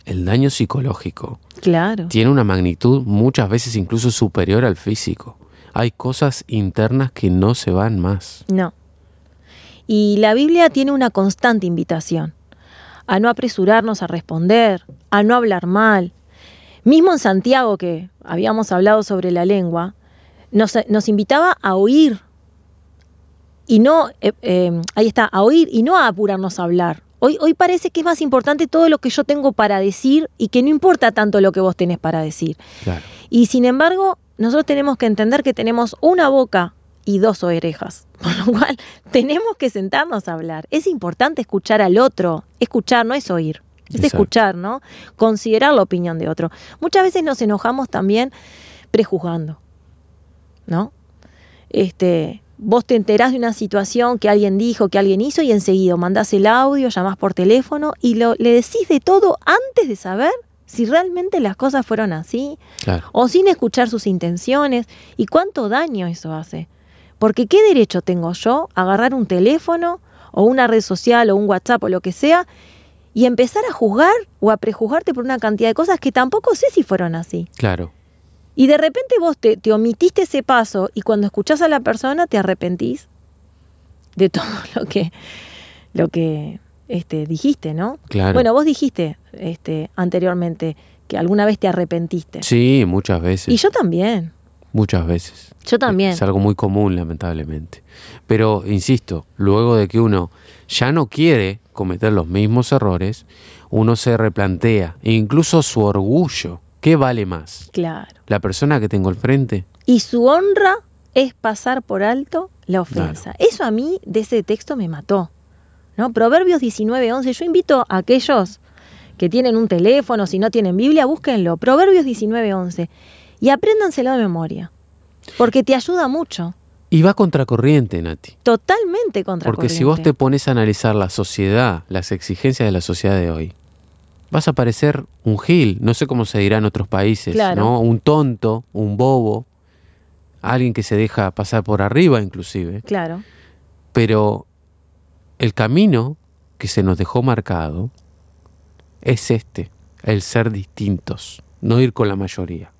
el 0.03 0.25
daño 0.25 0.49
psicológico 0.49 1.39
Claro. 1.61 2.09
tiene 2.09 2.29
una 2.29 2.43
magnitud 2.43 3.03
muchas 3.05 3.47
veces 3.47 3.77
incluso 3.77 4.11
superior 4.11 4.65
al 4.65 4.75
físico. 4.75 5.37
Hay 5.73 5.91
cosas 5.91 6.43
internas 6.47 7.13
que 7.13 7.29
no 7.29 7.55
se 7.55 7.71
van 7.71 7.99
más. 7.99 8.43
No. 8.51 8.73
Y 9.87 10.17
la 10.17 10.33
Biblia 10.33 10.69
tiene 10.69 10.91
una 10.91 11.09
constante 11.09 11.65
invitación 11.67 12.33
a 13.05 13.21
no 13.21 13.29
apresurarnos 13.29 14.03
a 14.03 14.07
responder, 14.07 14.83
a 15.09 15.23
no 15.23 15.35
hablar 15.35 15.67
mal. 15.67 16.11
Mismo 16.87 17.11
en 17.11 17.19
Santiago, 17.19 17.75
que 17.77 18.09
habíamos 18.23 18.71
hablado 18.71 19.03
sobre 19.03 19.29
la 19.29 19.43
lengua, 19.43 19.93
nos, 20.51 20.77
nos 20.87 21.09
invitaba 21.09 21.57
a 21.61 21.75
oír 21.75 22.21
y 23.65 23.79
no, 23.79 24.07
eh, 24.21 24.31
eh, 24.41 24.71
ahí 24.95 25.07
está, 25.07 25.25
a 25.25 25.41
oír 25.41 25.67
y 25.69 25.83
no 25.83 25.97
a 25.97 26.07
apurarnos 26.07 26.59
a 26.59 26.63
hablar. 26.63 27.03
Hoy, 27.19 27.37
hoy 27.41 27.53
parece 27.53 27.89
que 27.89 27.99
es 27.99 28.05
más 28.05 28.21
importante 28.21 28.67
todo 28.67 28.87
lo 28.87 28.99
que 28.99 29.09
yo 29.09 29.25
tengo 29.25 29.51
para 29.51 29.81
decir 29.81 30.29
y 30.37 30.47
que 30.47 30.63
no 30.63 30.69
importa 30.69 31.11
tanto 31.11 31.41
lo 31.41 31.51
que 31.51 31.59
vos 31.59 31.75
tenés 31.75 31.99
para 31.99 32.21
decir. 32.21 32.55
Claro. 32.85 33.01
Y 33.29 33.47
sin 33.47 33.65
embargo, 33.65 34.17
nosotros 34.37 34.65
tenemos 34.65 34.95
que 34.95 35.07
entender 35.07 35.43
que 35.43 35.53
tenemos 35.53 35.97
una 35.99 36.29
boca 36.29 36.73
y 37.03 37.19
dos 37.19 37.43
orejas, 37.43 38.07
por 38.21 38.33
lo 38.37 38.59
cual 38.59 38.77
tenemos 39.11 39.57
que 39.57 39.69
sentarnos 39.69 40.29
a 40.29 40.35
hablar. 40.35 40.67
Es 40.71 40.87
importante 40.87 41.41
escuchar 41.41 41.81
al 41.81 41.97
otro, 41.97 42.45
escuchar 42.61 43.05
no 43.05 43.13
es 43.13 43.29
oír, 43.29 43.61
es 43.89 43.95
Exacto. 43.95 44.17
escuchar, 44.17 44.55
¿no? 44.55 44.81
Considerar 45.15 45.73
la 45.73 45.81
opinión 45.81 46.17
de 46.19 46.29
otro. 46.29 46.49
Muchas 46.81 47.03
veces 47.03 47.23
nos 47.23 47.41
enojamos 47.41 47.89
también 47.89 48.31
prejuzgando, 48.91 49.59
¿no? 50.65 50.91
Este, 51.69 52.41
vos 52.57 52.85
te 52.85 52.95
enterás 52.95 53.31
de 53.31 53.37
una 53.37 53.53
situación 53.53 54.19
que 54.19 54.29
alguien 54.29 54.57
dijo, 54.57 54.89
que 54.89 54.97
alguien 54.99 55.21
hizo 55.21 55.41
y 55.41 55.51
enseguida 55.51 55.95
mandás 55.97 56.33
el 56.33 56.47
audio, 56.47 56.89
llamás 56.89 57.17
por 57.17 57.33
teléfono 57.33 57.93
y 58.01 58.15
lo, 58.15 58.35
le 58.37 58.51
decís 58.51 58.87
de 58.89 58.99
todo 58.99 59.37
antes 59.45 59.87
de 59.87 59.95
saber 59.95 60.31
si 60.65 60.85
realmente 60.85 61.39
las 61.39 61.55
cosas 61.55 61.85
fueron 61.85 62.11
así, 62.13 62.57
Claro. 62.83 63.07
o 63.13 63.27
sin 63.29 63.47
escuchar 63.47 63.89
sus 63.89 64.05
intenciones 64.07 64.85
y 65.15 65.25
cuánto 65.27 65.69
daño 65.69 66.07
eso 66.07 66.33
hace. 66.33 66.67
Porque 67.19 67.47
¿qué 67.47 67.61
derecho 67.63 68.01
tengo 68.01 68.33
yo 68.33 68.69
a 68.75 68.81
agarrar 68.83 69.13
un 69.13 69.25
teléfono 69.25 70.01
o 70.31 70.43
una 70.43 70.67
red 70.67 70.81
social 70.81 71.29
o 71.29 71.35
un 71.35 71.47
WhatsApp 71.49 71.83
o 71.83 71.89
lo 71.89 72.01
que 72.01 72.11
sea 72.11 72.47
y 73.17 73.25
empezar 73.25 73.63
a 73.67 73.73
juzgar 73.73 74.13
o 74.39 74.51
a 74.51 74.57
prejuzgarte 74.57 75.11
por 75.11 75.23
una 75.23 75.39
cantidad 75.39 75.67
de 75.67 75.73
cosas 75.73 75.99
que 75.99 76.11
tampoco 76.11 76.53
sé 76.53 76.67
si 76.71 76.83
fueron 76.83 77.15
así? 77.15 77.47
Claro. 77.57 77.91
Y 78.55 78.67
de 78.67 78.77
repente 78.77 79.15
vos 79.19 79.35
te, 79.39 79.57
te 79.57 79.73
omitiste 79.73 80.21
ese 80.21 80.43
paso 80.43 80.91
y 80.93 81.01
cuando 81.01 81.25
escuchás 81.25 81.63
a 81.63 81.67
la 81.67 81.79
persona 81.79 82.27
te 82.27 82.37
arrepentís 82.37 83.07
de 84.15 84.29
todo 84.29 84.45
lo 84.75 84.85
que, 84.85 85.11
lo 85.95 86.09
que 86.09 86.59
este, 86.89 87.25
dijiste, 87.25 87.73
¿no? 87.73 87.97
Claro. 88.07 88.35
Bueno, 88.35 88.53
vos 88.53 88.65
dijiste 88.65 89.17
este, 89.33 89.89
anteriormente 89.95 90.77
que 91.07 91.17
alguna 91.17 91.47
vez 91.47 91.57
te 91.57 91.67
arrepentiste. 91.67 92.43
Sí, 92.43 92.83
muchas 92.85 93.19
veces. 93.19 93.51
Y 93.51 93.57
yo 93.57 93.71
también. 93.71 94.31
Muchas 94.73 95.07
veces. 95.07 95.55
Yo 95.65 95.79
también. 95.79 96.11
Es 96.11 96.21
algo 96.21 96.37
muy 96.37 96.53
común, 96.53 96.95
lamentablemente. 96.95 97.81
Pero, 98.27 98.61
insisto, 98.63 99.25
luego 99.37 99.75
de 99.75 99.87
que 99.87 99.99
uno 99.99 100.29
ya 100.67 100.91
no 100.91 101.07
quiere 101.07 101.61
cometer 101.77 102.11
los 102.11 102.27
mismos 102.27 102.71
errores, 102.71 103.25
uno 103.69 103.95
se 103.95 104.17
replantea, 104.17 104.97
e 105.03 105.13
incluso 105.13 105.61
su 105.61 105.81
orgullo. 105.81 106.59
¿Qué 106.81 106.95
vale 106.95 107.25
más? 107.25 107.69
Claro. 107.71 108.07
¿La 108.25 108.39
persona 108.39 108.79
que 108.79 108.89
tengo 108.89 109.09
al 109.09 109.15
frente? 109.15 109.65
Y 109.85 109.99
su 110.01 110.25
honra 110.25 110.77
es 111.13 111.33
pasar 111.33 111.83
por 111.83 112.03
alto 112.03 112.49
la 112.65 112.81
ofensa. 112.81 113.35
Eso 113.39 113.63
a 113.63 113.71
mí 113.71 113.99
de 114.05 114.21
ese 114.21 114.43
texto 114.43 114.75
me 114.75 114.89
mató. 114.89 115.29
¿no? 115.97 116.11
Proverbios 116.11 116.61
19:11. 116.61 117.31
Yo 117.31 117.45
invito 117.45 117.85
a 117.87 117.97
aquellos 117.97 118.59
que 119.17 119.29
tienen 119.29 119.55
un 119.55 119.67
teléfono, 119.67 120.27
si 120.27 120.39
no 120.39 120.49
tienen 120.51 120.75
Biblia, 120.75 121.05
búsquenlo. 121.05 121.57
Proverbios 121.57 122.05
19:11. 122.05 122.89
Y 123.39 123.49
apréndanselo 123.49 124.11
de 124.11 124.17
memoria. 124.17 124.71
Porque 125.37 125.63
te 125.63 125.75
ayuda 125.75 126.07
mucho. 126.07 126.55
Y 126.89 127.01
va 127.01 127.13
contracorriente, 127.13 128.01
Nati. 128.01 128.35
Totalmente 128.43 129.23
contra 129.23 129.51
Porque 129.51 129.67
si 129.69 129.83
vos 129.83 130.01
te 130.01 130.13
pones 130.13 130.47
a 130.47 130.51
analizar 130.51 130.95
la 130.95 131.09
sociedad, 131.09 131.83
las 131.89 132.11
exigencias 132.13 132.65
de 132.65 132.71
la 132.71 132.81
sociedad 132.81 133.15
de 133.17 133.29
hoy, 133.29 133.53
vas 134.31 134.47
a 134.47 134.53
parecer 134.53 135.03
un 135.23 135.37
gil, 135.37 135.77
no 135.81 135.93
sé 135.93 136.07
cómo 136.07 136.23
se 136.25 136.39
dirá 136.39 136.57
en 136.57 136.65
otros 136.65 136.87
países, 136.87 137.33
Claro. 137.33 137.61
¿no? 137.61 137.79
Un 137.81 137.99
tonto, 137.99 138.63
un 138.71 138.95
bobo, 138.95 139.45
alguien 140.41 140.73
que 140.73 140.83
se 140.83 140.95
deja 140.95 141.31
pasar 141.31 141.63
por 141.63 141.81
arriba 141.81 142.21
inclusive. 142.21 142.81
Claro. 142.83 143.21
Pero 143.91 144.45
el 145.39 145.53
camino 145.53 146.15
que 146.57 146.67
se 146.69 146.83
nos 146.83 146.97
dejó 146.97 147.21
marcado 147.21 147.89
es 149.01 149.29
este, 149.29 149.69
el 150.03 150.21
ser 150.21 150.51
distintos, 150.51 151.43
no 151.61 151.81
ir 151.81 151.91
con 151.91 152.07
la 152.07 152.15
mayoría. 152.15 152.71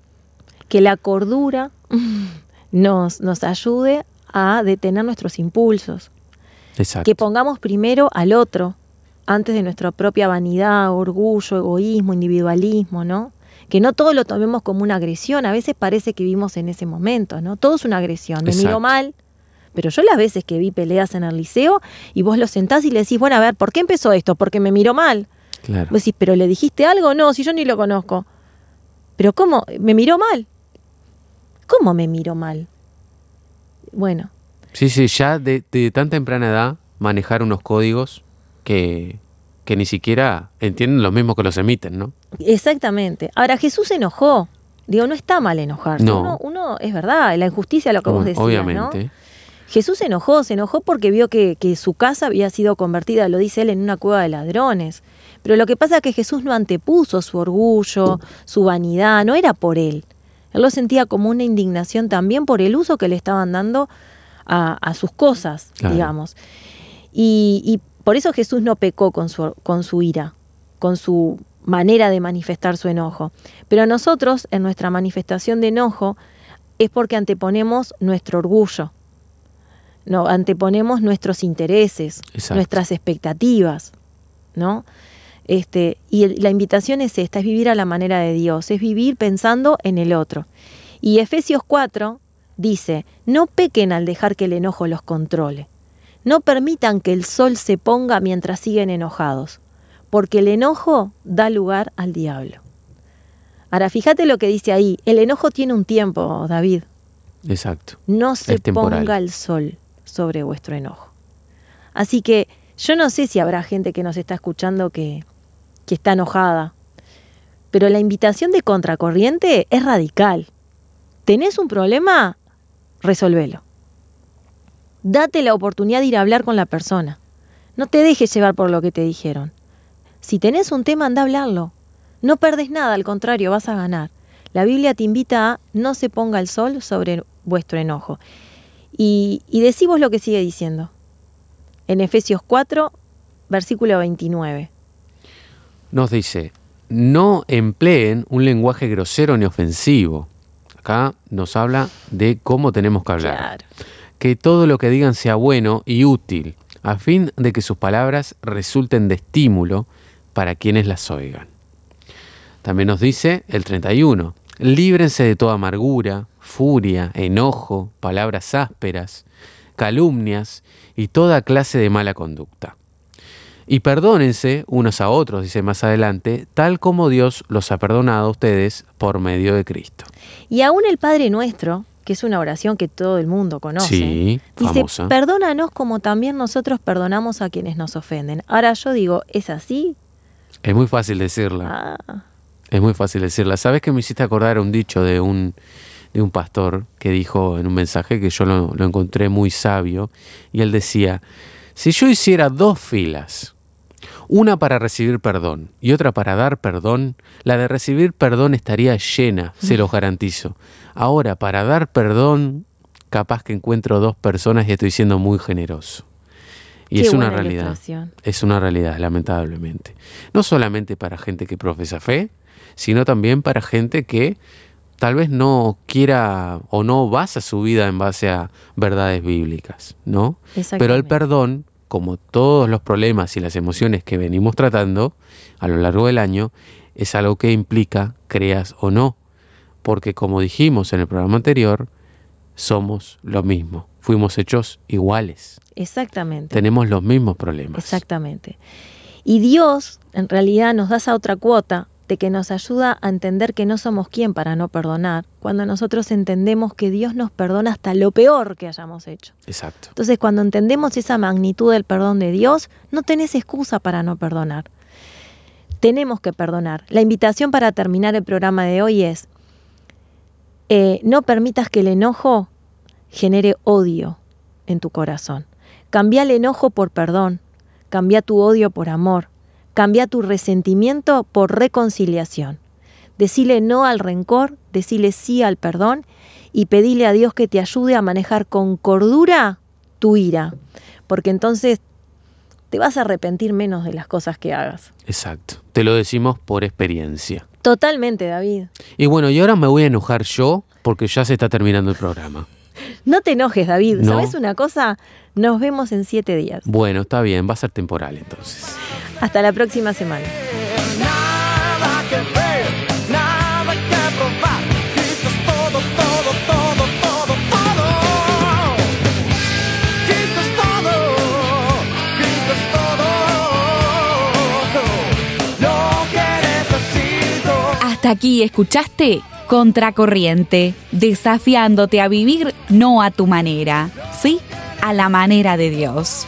que 0.68 0.80
la 0.80 0.96
cordura 0.96 1.70
nos, 2.72 3.20
nos 3.20 3.44
ayude 3.44 4.04
a 4.32 4.62
detener 4.62 5.04
nuestros 5.04 5.38
impulsos, 5.38 6.10
Exacto. 6.76 7.04
que 7.08 7.14
pongamos 7.14 7.58
primero 7.58 8.08
al 8.12 8.32
otro 8.32 8.76
antes 9.26 9.54
de 9.54 9.62
nuestra 9.62 9.90
propia 9.90 10.28
vanidad, 10.28 10.92
orgullo, 10.92 11.56
egoísmo, 11.58 12.12
individualismo, 12.14 13.04
¿no? 13.04 13.32
que 13.68 13.80
no 13.80 13.92
todo 13.92 14.14
lo 14.14 14.24
tomemos 14.24 14.62
como 14.62 14.82
una 14.82 14.96
agresión, 14.96 15.44
a 15.44 15.52
veces 15.52 15.74
parece 15.78 16.14
que 16.14 16.22
vivimos 16.24 16.56
en 16.56 16.68
ese 16.68 16.86
momento, 16.86 17.40
¿no? 17.42 17.56
Todo 17.56 17.76
es 17.76 17.84
una 17.84 17.98
agresión, 17.98 18.38
me 18.42 18.52
miro 18.52 18.60
Exacto. 18.60 18.80
mal, 18.80 19.14
pero 19.74 19.90
yo 19.90 20.02
las 20.02 20.16
veces 20.16 20.42
que 20.44 20.58
vi 20.58 20.70
peleas 20.70 21.14
en 21.14 21.22
el 21.22 21.36
liceo 21.36 21.80
y 22.14 22.22
vos 22.22 22.38
lo 22.38 22.46
sentás 22.46 22.84
y 22.84 22.90
le 22.90 23.00
decís, 23.00 23.18
bueno, 23.18 23.36
a 23.36 23.40
ver, 23.40 23.54
¿por 23.54 23.72
qué 23.72 23.80
empezó 23.80 24.12
esto? 24.12 24.34
Porque 24.36 24.58
me 24.58 24.72
miró 24.72 24.94
mal. 24.94 25.28
Claro. 25.62 25.88
Vos 25.90 26.00
decís, 26.02 26.14
¿pero 26.16 26.34
le 26.34 26.46
dijiste 26.46 26.86
algo? 26.86 27.12
No, 27.14 27.34
si 27.34 27.42
yo 27.42 27.52
ni 27.52 27.64
lo 27.66 27.76
conozco. 27.76 28.24
¿Pero 29.16 29.32
cómo? 29.34 29.64
¿Me 29.78 29.94
miró 29.94 30.16
mal? 30.16 30.46
¿Cómo 31.68 31.94
me 31.94 32.08
miró 32.08 32.34
mal? 32.34 32.66
Bueno, 33.92 34.30
Sí, 34.72 34.90
sí, 34.90 35.06
ya 35.06 35.38
de, 35.38 35.64
de 35.72 35.90
tan 35.90 36.10
temprana 36.10 36.48
edad 36.48 36.76
manejar 36.98 37.42
unos 37.42 37.60
códigos 37.62 38.22
que, 38.64 39.18
que 39.64 39.76
ni 39.76 39.86
siquiera 39.86 40.50
entienden 40.60 41.02
lo 41.02 41.10
mismo 41.10 41.34
que 41.34 41.42
los 41.42 41.56
emiten, 41.56 41.98
¿no? 41.98 42.12
exactamente. 42.38 43.30
Ahora, 43.34 43.56
Jesús 43.56 43.88
se 43.88 43.94
enojó. 43.94 44.48
Digo, 44.86 45.06
no 45.06 45.14
está 45.14 45.40
mal 45.40 45.58
enojarse. 45.58 46.04
No. 46.04 46.20
Uno, 46.20 46.38
uno- 46.42 46.78
es 46.80 46.92
verdad, 46.92 47.36
la 47.38 47.46
injusticia, 47.46 47.92
lo 47.92 48.02
que 48.02 48.10
vos 48.10 48.24
decías, 48.24 48.38
¿no? 48.38 48.44
Obviamente. 48.44 49.10
Jesús 49.68 49.98
se 49.98 50.06
enojó, 50.06 50.44
se 50.44 50.54
enojó 50.54 50.80
porque 50.82 51.10
vio 51.10 51.28
que, 51.28 51.56
que 51.56 51.74
su 51.76 51.92
casa 51.94 52.26
había 52.26 52.48
sido 52.50 52.76
convertida, 52.76 53.28
lo 53.28 53.38
dice 53.38 53.62
él, 53.62 53.70
en 53.70 53.80
una 53.80 53.96
cueva 53.96 54.22
de 54.22 54.28
ladrones. 54.30 55.02
Pero 55.42 55.56
lo 55.56 55.66
que 55.66 55.76
pasa 55.76 55.96
es 55.96 56.02
que 56.02 56.12
Jesús 56.12 56.42
no 56.44 56.52
antepuso 56.52 57.20
su 57.22 57.36
orgullo, 57.38 58.18
su 58.44 58.64
vanidad, 58.64 59.24
no 59.24 59.34
era 59.34 59.52
por 59.54 59.78
él. 59.78 60.04
Él 60.52 60.62
lo 60.62 60.70
sentía 60.70 61.06
como 61.06 61.28
una 61.30 61.44
indignación 61.44 62.08
también 62.08 62.46
por 62.46 62.60
el 62.62 62.74
uso 62.76 62.96
que 62.98 63.08
le 63.08 63.16
estaban 63.16 63.52
dando 63.52 63.88
a, 64.46 64.74
a 64.80 64.94
sus 64.94 65.10
cosas, 65.12 65.70
Claro. 65.78 65.94
digamos. 65.94 66.36
Y, 67.12 67.62
y 67.64 67.80
por 68.04 68.16
eso 68.16 68.32
Jesús 68.32 68.62
no 68.62 68.76
pecó 68.76 69.12
con 69.12 69.28
su, 69.28 69.54
con 69.62 69.82
su 69.82 70.02
ira, 70.02 70.34
con 70.78 70.96
su 70.96 71.38
manera 71.64 72.08
de 72.08 72.20
manifestar 72.20 72.76
su 72.78 72.88
enojo. 72.88 73.30
Pero 73.68 73.84
nosotros, 73.86 74.48
en 74.50 74.62
nuestra 74.62 74.88
manifestación 74.90 75.60
de 75.60 75.68
enojo, 75.68 76.16
es 76.78 76.88
porque 76.90 77.16
anteponemos 77.16 77.94
nuestro 78.00 78.38
orgullo, 78.38 78.92
no, 80.06 80.26
anteponemos 80.26 81.02
nuestros 81.02 81.44
intereses, 81.44 82.22
Exacto. 82.32 82.54
nuestras 82.54 82.92
expectativas, 82.92 83.92
¿no? 84.54 84.86
Este, 85.48 85.96
y 86.10 86.24
el- 86.24 86.36
la 86.42 86.50
invitación 86.50 87.00
es 87.00 87.18
esta, 87.18 87.40
es 87.40 87.44
vivir 87.44 87.68
a 87.68 87.74
la 87.74 87.84
manera 87.84 88.20
de 88.20 88.32
Dios, 88.34 88.70
es 88.70 88.80
vivir 88.80 89.16
pensando 89.16 89.78
en 89.82 89.98
el 89.98 90.12
otro. 90.12 90.46
Y 91.00 91.18
Efesios 91.18 91.62
4 91.66 92.20
dice, 92.56 93.04
no 93.26 93.46
pequen 93.46 93.92
al 93.92 94.04
dejar 94.04 94.36
que 94.36 94.44
el 94.44 94.52
enojo 94.52 94.86
los 94.86 95.02
controle. 95.02 95.66
No 96.24 96.40
permitan 96.40 97.00
que 97.00 97.12
el 97.12 97.24
sol 97.24 97.56
se 97.56 97.78
ponga 97.78 98.20
mientras 98.20 98.60
siguen 98.60 98.90
enojados, 98.90 99.60
porque 100.10 100.40
el 100.40 100.48
enojo 100.48 101.12
da 101.24 101.48
lugar 101.50 101.92
al 101.96 102.12
diablo. 102.12 102.56
Ahora, 103.70 103.90
fíjate 103.90 104.26
lo 104.26 104.38
que 104.38 104.48
dice 104.48 104.72
ahí, 104.72 104.98
el 105.04 105.18
enojo 105.18 105.50
tiene 105.50 105.72
un 105.74 105.84
tiempo, 105.84 106.46
David. 106.48 106.82
Exacto. 107.48 107.94
No 108.06 108.34
se 108.36 108.54
ponga 109.00 109.16
el 109.18 109.30
sol 109.30 109.76
sobre 110.04 110.42
vuestro 110.42 110.74
enojo. 110.74 111.10
Así 111.94 112.20
que 112.22 112.48
yo 112.76 112.96
no 112.96 113.08
sé 113.10 113.26
si 113.26 113.38
habrá 113.38 113.62
gente 113.62 113.92
que 113.92 114.02
nos 114.02 114.16
está 114.16 114.34
escuchando 114.34 114.90
que, 114.90 115.24
que 115.88 115.94
está 115.94 116.12
enojada, 116.12 116.74
pero 117.70 117.88
la 117.88 117.98
invitación 117.98 118.52
de 118.52 118.62
contracorriente 118.62 119.66
es 119.70 119.84
radical. 119.84 120.46
¿Tenés 121.24 121.58
un 121.58 121.66
problema? 121.66 122.36
Resolvelo. 123.00 123.62
Date 125.02 125.42
la 125.42 125.54
oportunidad 125.54 126.00
de 126.00 126.06
ir 126.06 126.16
a 126.16 126.20
hablar 126.20 126.44
con 126.44 126.56
la 126.56 126.66
persona. 126.66 127.18
No 127.76 127.86
te 127.86 127.98
dejes 127.98 128.32
llevar 128.32 128.54
por 128.54 128.70
lo 128.70 128.82
que 128.82 128.92
te 128.92 129.00
dijeron. 129.00 129.50
Si 130.20 130.38
tenés 130.38 130.72
un 130.72 130.84
tema, 130.84 131.06
anda 131.06 131.22
a 131.22 131.24
hablarlo. 131.24 131.72
No 132.20 132.36
perdes 132.36 132.70
nada, 132.70 132.94
al 132.94 133.04
contrario, 133.04 133.50
vas 133.50 133.68
a 133.68 133.76
ganar. 133.76 134.10
La 134.52 134.64
Biblia 134.64 134.94
te 134.94 135.04
invita 135.04 135.52
a 135.52 135.60
no 135.72 135.94
se 135.94 136.10
ponga 136.10 136.40
el 136.40 136.48
sol 136.48 136.82
sobre 136.82 137.22
vuestro 137.44 137.78
enojo. 137.78 138.18
Y, 138.96 139.42
y 139.48 139.60
decimos 139.62 140.00
lo 140.00 140.10
que 140.10 140.18
sigue 140.18 140.40
diciendo. 140.40 140.90
En 141.86 142.00
Efesios 142.00 142.42
4, 142.42 142.92
versículo 143.48 143.98
29. 143.98 144.70
Nos 145.90 146.10
dice, 146.10 146.52
no 146.88 147.44
empleen 147.48 148.24
un 148.28 148.44
lenguaje 148.44 148.88
grosero 148.88 149.36
ni 149.36 149.44
ofensivo. 149.44 150.28
Acá 150.78 151.14
nos 151.30 151.56
habla 151.56 151.88
de 152.10 152.38
cómo 152.42 152.72
tenemos 152.72 153.04
que 153.04 153.12
hablar. 153.12 153.36
Claro. 153.36 153.64
Que 154.18 154.36
todo 154.36 154.66
lo 154.66 154.78
que 154.78 154.90
digan 154.90 155.14
sea 155.14 155.34
bueno 155.34 155.82
y 155.86 156.04
útil, 156.04 156.54
a 156.82 156.96
fin 156.96 157.32
de 157.36 157.52
que 157.52 157.62
sus 157.62 157.76
palabras 157.76 158.34
resulten 158.42 159.08
de 159.08 159.16
estímulo 159.16 159.86
para 160.32 160.54
quienes 160.54 160.86
las 160.86 161.10
oigan. 161.10 161.46
También 162.62 162.88
nos 162.88 163.00
dice 163.00 163.44
el 163.48 163.64
31, 163.64 164.34
líbrense 164.58 165.24
de 165.24 165.36
toda 165.36 165.54
amargura, 165.54 166.26
furia, 166.40 167.10
enojo, 167.14 167.90
palabras 168.00 168.54
ásperas, 168.54 169.24
calumnias 169.76 170.64
y 170.96 171.08
toda 171.08 171.42
clase 171.42 171.78
de 171.78 171.90
mala 171.90 172.14
conducta. 172.14 172.77
Y 173.70 173.80
perdónense 173.80 174.64
unos 174.66 175.00
a 175.02 175.10
otros, 175.10 175.42
dice 175.42 175.60
más 175.62 175.84
adelante, 175.84 176.46
tal 176.54 176.80
como 176.80 177.10
Dios 177.10 177.44
los 177.48 177.70
ha 177.70 177.76
perdonado 177.76 178.26
a 178.26 178.30
ustedes 178.30 178.86
por 178.96 179.18
medio 179.20 179.54
de 179.54 179.64
Cristo. 179.64 180.06
Y 180.48 180.62
aún 180.62 180.82
el 180.88 180.96
Padre 180.96 181.28
Nuestro, 181.28 181.84
que 182.04 182.14
es 182.14 182.22
una 182.24 182.38
oración 182.38 182.78
que 182.78 182.88
todo 182.88 183.18
el 183.18 183.26
mundo 183.26 183.60
conoce, 183.60 183.88
Sí, 183.88 184.40
dice, 184.56 184.72
famosa. 184.72 185.08
perdónanos 185.08 185.70
como 185.70 186.00
también 186.00 186.38
nosotros 186.38 186.80
perdonamos 186.82 187.42
a 187.42 187.50
quienes 187.50 187.76
nos 187.76 187.94
ofenden. 187.94 188.42
Ahora 188.46 188.72
yo 188.72 188.92
digo, 188.92 189.22
¿es 189.28 189.50
así? 189.50 189.94
Es 190.62 190.74
muy 190.74 190.86
fácil 190.86 191.18
decirla. 191.18 191.98
Ah, 192.08 192.22
Es 192.70 192.80
muy 192.80 192.94
fácil 192.94 193.20
decirla. 193.20 193.58
¿Sabes 193.58 193.82
que 193.82 193.92
me 193.92 194.00
hiciste 194.00 194.22
acordar 194.22 194.58
un 194.58 194.72
dicho 194.72 195.02
de 195.02 195.20
un, 195.20 195.52
de 196.14 196.22
un 196.22 196.30
pastor 196.30 196.86
que 196.98 197.10
dijo 197.10 197.58
en 197.58 197.66
un 197.66 197.74
mensaje 197.74 198.18
que 198.18 198.30
yo 198.30 198.46
lo, 198.46 198.72
lo 198.74 198.84
encontré 198.86 199.28
muy 199.28 199.50
sabio? 199.50 200.08
Y 200.52 200.62
él 200.62 200.72
decía, 200.72 201.20
si 201.74 201.92
yo 201.92 202.08
hiciera 202.08 202.48
dos 202.48 202.78
filas, 202.80 203.54
una 204.28 204.58
para 204.58 204.78
recibir 204.78 205.20
perdón 205.20 205.70
y 205.80 205.92
otra 205.92 206.12
para 206.12 206.36
dar 206.36 206.58
perdón, 206.58 207.16
la 207.44 207.56
de 207.56 207.68
recibir 207.68 208.12
perdón 208.12 208.54
estaría 208.54 208.96
llena, 208.96 209.54
se 209.58 209.76
los 209.76 209.90
garantizo. 209.90 210.56
Ahora, 210.94 211.36
para 211.36 211.64
dar 211.64 211.90
perdón, 211.90 212.66
capaz 213.10 213.42
que 213.42 213.52
encuentro 213.52 214.00
dos 214.00 214.16
personas 214.16 214.68
y 214.68 214.72
estoy 214.72 214.90
siendo 214.90 215.18
muy 215.18 215.38
generoso. 215.38 216.04
Y 216.90 217.02
qué 217.02 217.08
es 217.08 217.12
una 217.12 217.30
realidad. 217.30 217.78
Es 218.22 218.42
una 218.42 218.60
realidad, 218.60 218.96
lamentablemente. 218.98 219.94
No 220.32 220.42
solamente 220.42 220.96
para 220.96 221.18
gente 221.18 221.46
que 221.46 221.58
profesa 221.58 222.00
fe, 222.00 222.30
sino 222.74 223.04
también 223.04 223.42
para 223.42 223.60
gente 223.60 224.04
que 224.04 224.38
tal 224.98 225.14
vez 225.14 225.28
no 225.30 225.78
quiera 225.86 226.60
o 226.70 226.82
no 226.82 227.08
basa 227.08 227.40
su 227.40 227.62
vida 227.62 227.86
en 227.88 227.98
base 227.98 228.28
a 228.28 228.50
verdades 228.74 229.22
bíblicas, 229.22 229.96
¿no? 230.04 230.38
Pero 230.78 230.94
el 230.94 231.04
perdón, 231.04 231.64
como 231.88 232.16
todos 232.16 232.68
los 232.68 232.80
problemas 232.80 233.36
y 233.36 233.40
las 233.40 233.56
emociones 233.56 234.04
que 234.04 234.18
venimos 234.18 234.54
tratando 234.54 235.14
a 235.58 235.68
lo 235.68 235.78
largo 235.78 236.06
del 236.06 236.18
año, 236.18 236.52
es 236.94 237.14
algo 237.14 237.36
que 237.36 237.52
implica 237.52 238.14
creas 238.28 238.74
o 238.80 238.90
no. 238.90 239.16
Porque 239.82 240.14
como 240.14 240.40
dijimos 240.40 240.92
en 240.92 241.00
el 241.00 241.06
programa 241.06 241.36
anterior, 241.36 241.88
somos 242.54 243.18
lo 243.22 243.42
mismo. 243.42 243.88
Fuimos 244.00 244.36
hechos 244.38 244.80
iguales. 244.88 245.60
Exactamente. 245.74 246.54
Tenemos 246.54 246.88
los 246.88 247.02
mismos 247.02 247.36
problemas. 247.36 247.78
Exactamente. 247.78 248.58
Y 249.24 249.40
Dios 249.40 250.00
en 250.12 250.28
realidad 250.28 250.74
nos 250.74 250.88
da 250.88 250.96
esa 250.96 251.14
otra 251.14 251.36
cuota 251.36 251.88
de 252.08 252.16
que 252.16 252.30
nos 252.30 252.50
ayuda 252.50 252.98
a 253.02 253.08
entender 253.10 253.52
que 253.52 253.66
no 253.66 253.76
somos 253.76 254.08
quien 254.08 254.32
para 254.32 254.56
no 254.56 254.68
perdonar, 254.68 255.26
cuando 255.40 255.66
nosotros 255.66 256.10
entendemos 256.10 256.72
que 256.72 256.90
Dios 256.90 257.14
nos 257.14 257.30
perdona 257.30 257.70
hasta 257.72 257.94
lo 257.94 258.10
peor 258.10 258.56
que 258.56 258.66
hayamos 258.66 259.06
hecho. 259.06 259.34
Exacto. 259.46 259.88
Entonces, 259.90 260.18
cuando 260.18 260.40
entendemos 260.40 260.96
esa 260.96 261.18
magnitud 261.18 261.70
del 261.70 261.84
perdón 261.84 262.18
de 262.18 262.32
Dios, 262.32 262.70
no 262.90 263.02
tenés 263.02 263.34
excusa 263.34 263.78
para 263.78 264.02
no 264.02 264.16
perdonar. 264.16 264.64
Tenemos 265.80 266.20
que 266.20 266.32
perdonar. 266.32 266.84
La 266.88 267.02
invitación 267.02 267.50
para 267.50 267.72
terminar 267.72 268.14
el 268.14 268.24
programa 268.24 268.64
de 268.64 268.82
hoy 268.82 269.02
es, 269.02 269.28
eh, 270.70 271.00
no 271.04 271.22
permitas 271.22 271.68
que 271.68 271.80
el 271.80 271.88
enojo 271.88 272.48
genere 273.10 273.54
odio 273.64 274.18
en 274.66 274.80
tu 274.80 274.88
corazón. 274.90 275.44
Cambia 275.90 276.22
el 276.22 276.30
enojo 276.30 276.70
por 276.70 276.90
perdón, 276.90 277.40
cambia 277.90 278.22
tu 278.22 278.38
odio 278.38 278.70
por 278.70 278.88
amor, 278.88 279.28
cambia 279.78 280.08
tu 280.08 280.22
resentimiento 280.22 281.22
por 281.22 281.56
reconciliación. 281.56 282.58
Decile 283.16 283.60
no 283.60 283.84
al 283.84 284.00
rencor, 284.00 284.56
decile 284.72 285.12
sí 285.12 285.44
al 285.44 285.56
perdón 285.56 286.04
y 286.52 286.66
pedile 286.66 287.06
a 287.06 287.12
Dios 287.12 287.32
que 287.32 287.46
te 287.46 287.60
ayude 287.60 287.94
a 287.94 288.02
manejar 288.02 288.48
con 288.48 288.76
cordura 288.76 289.60
tu 290.00 290.16
ira, 290.16 290.52
porque 291.06 291.30
entonces 291.30 291.80
te 292.70 292.80
vas 292.80 292.96
a 292.96 293.02
arrepentir 293.02 293.52
menos 293.52 293.84
de 293.84 293.92
las 293.92 294.08
cosas 294.08 294.36
que 294.36 294.52
hagas. 294.52 294.92
Exacto. 295.06 295.62
Te 295.72 295.84
lo 295.84 295.94
decimos 295.94 296.40
por 296.40 296.64
experiencia. 296.64 297.46
Totalmente, 297.62 298.26
David. 298.26 298.64
Y 298.96 299.06
bueno, 299.06 299.30
y 299.30 299.38
ahora 299.38 299.54
me 299.54 299.68
voy 299.68 299.84
a 299.84 299.86
enojar 299.86 300.24
yo 300.24 300.64
porque 300.82 301.06
ya 301.06 301.24
se 301.24 301.34
está 301.34 301.48
terminando 301.48 301.92
el 301.92 301.96
programa. 301.96 302.48
No 303.04 303.20
te 303.20 303.30
enojes, 303.30 303.68
David. 303.68 303.98
No. 303.98 304.14
¿Sabes 304.14 304.34
una 304.34 304.56
cosa? 304.56 304.98
Nos 305.36 305.60
vemos 305.60 305.92
en 305.92 306.04
siete 306.04 306.34
días. 306.34 306.64
Bueno, 306.66 307.02
está 307.02 307.22
bien, 307.22 307.48
va 307.48 307.52
a 307.52 307.56
ser 307.56 307.70
temporal 307.70 308.16
entonces. 308.18 308.76
Hasta 309.20 309.42
la 309.42 309.52
próxima 309.52 309.92
semana. 309.92 310.26
Hasta 327.80 328.10
aquí 328.10 328.42
escuchaste 328.44 329.22
Contracorriente, 329.48 330.74
desafiándote 330.92 332.00
a 332.00 332.08
vivir 332.08 332.54
no 332.68 333.02
a 333.02 333.10
tu 333.10 333.26
manera, 333.26 333.90
sí, 334.20 334.38
a 334.82 334.92
la 334.92 335.08
manera 335.08 335.56
de 335.56 335.70
Dios. 335.70 336.26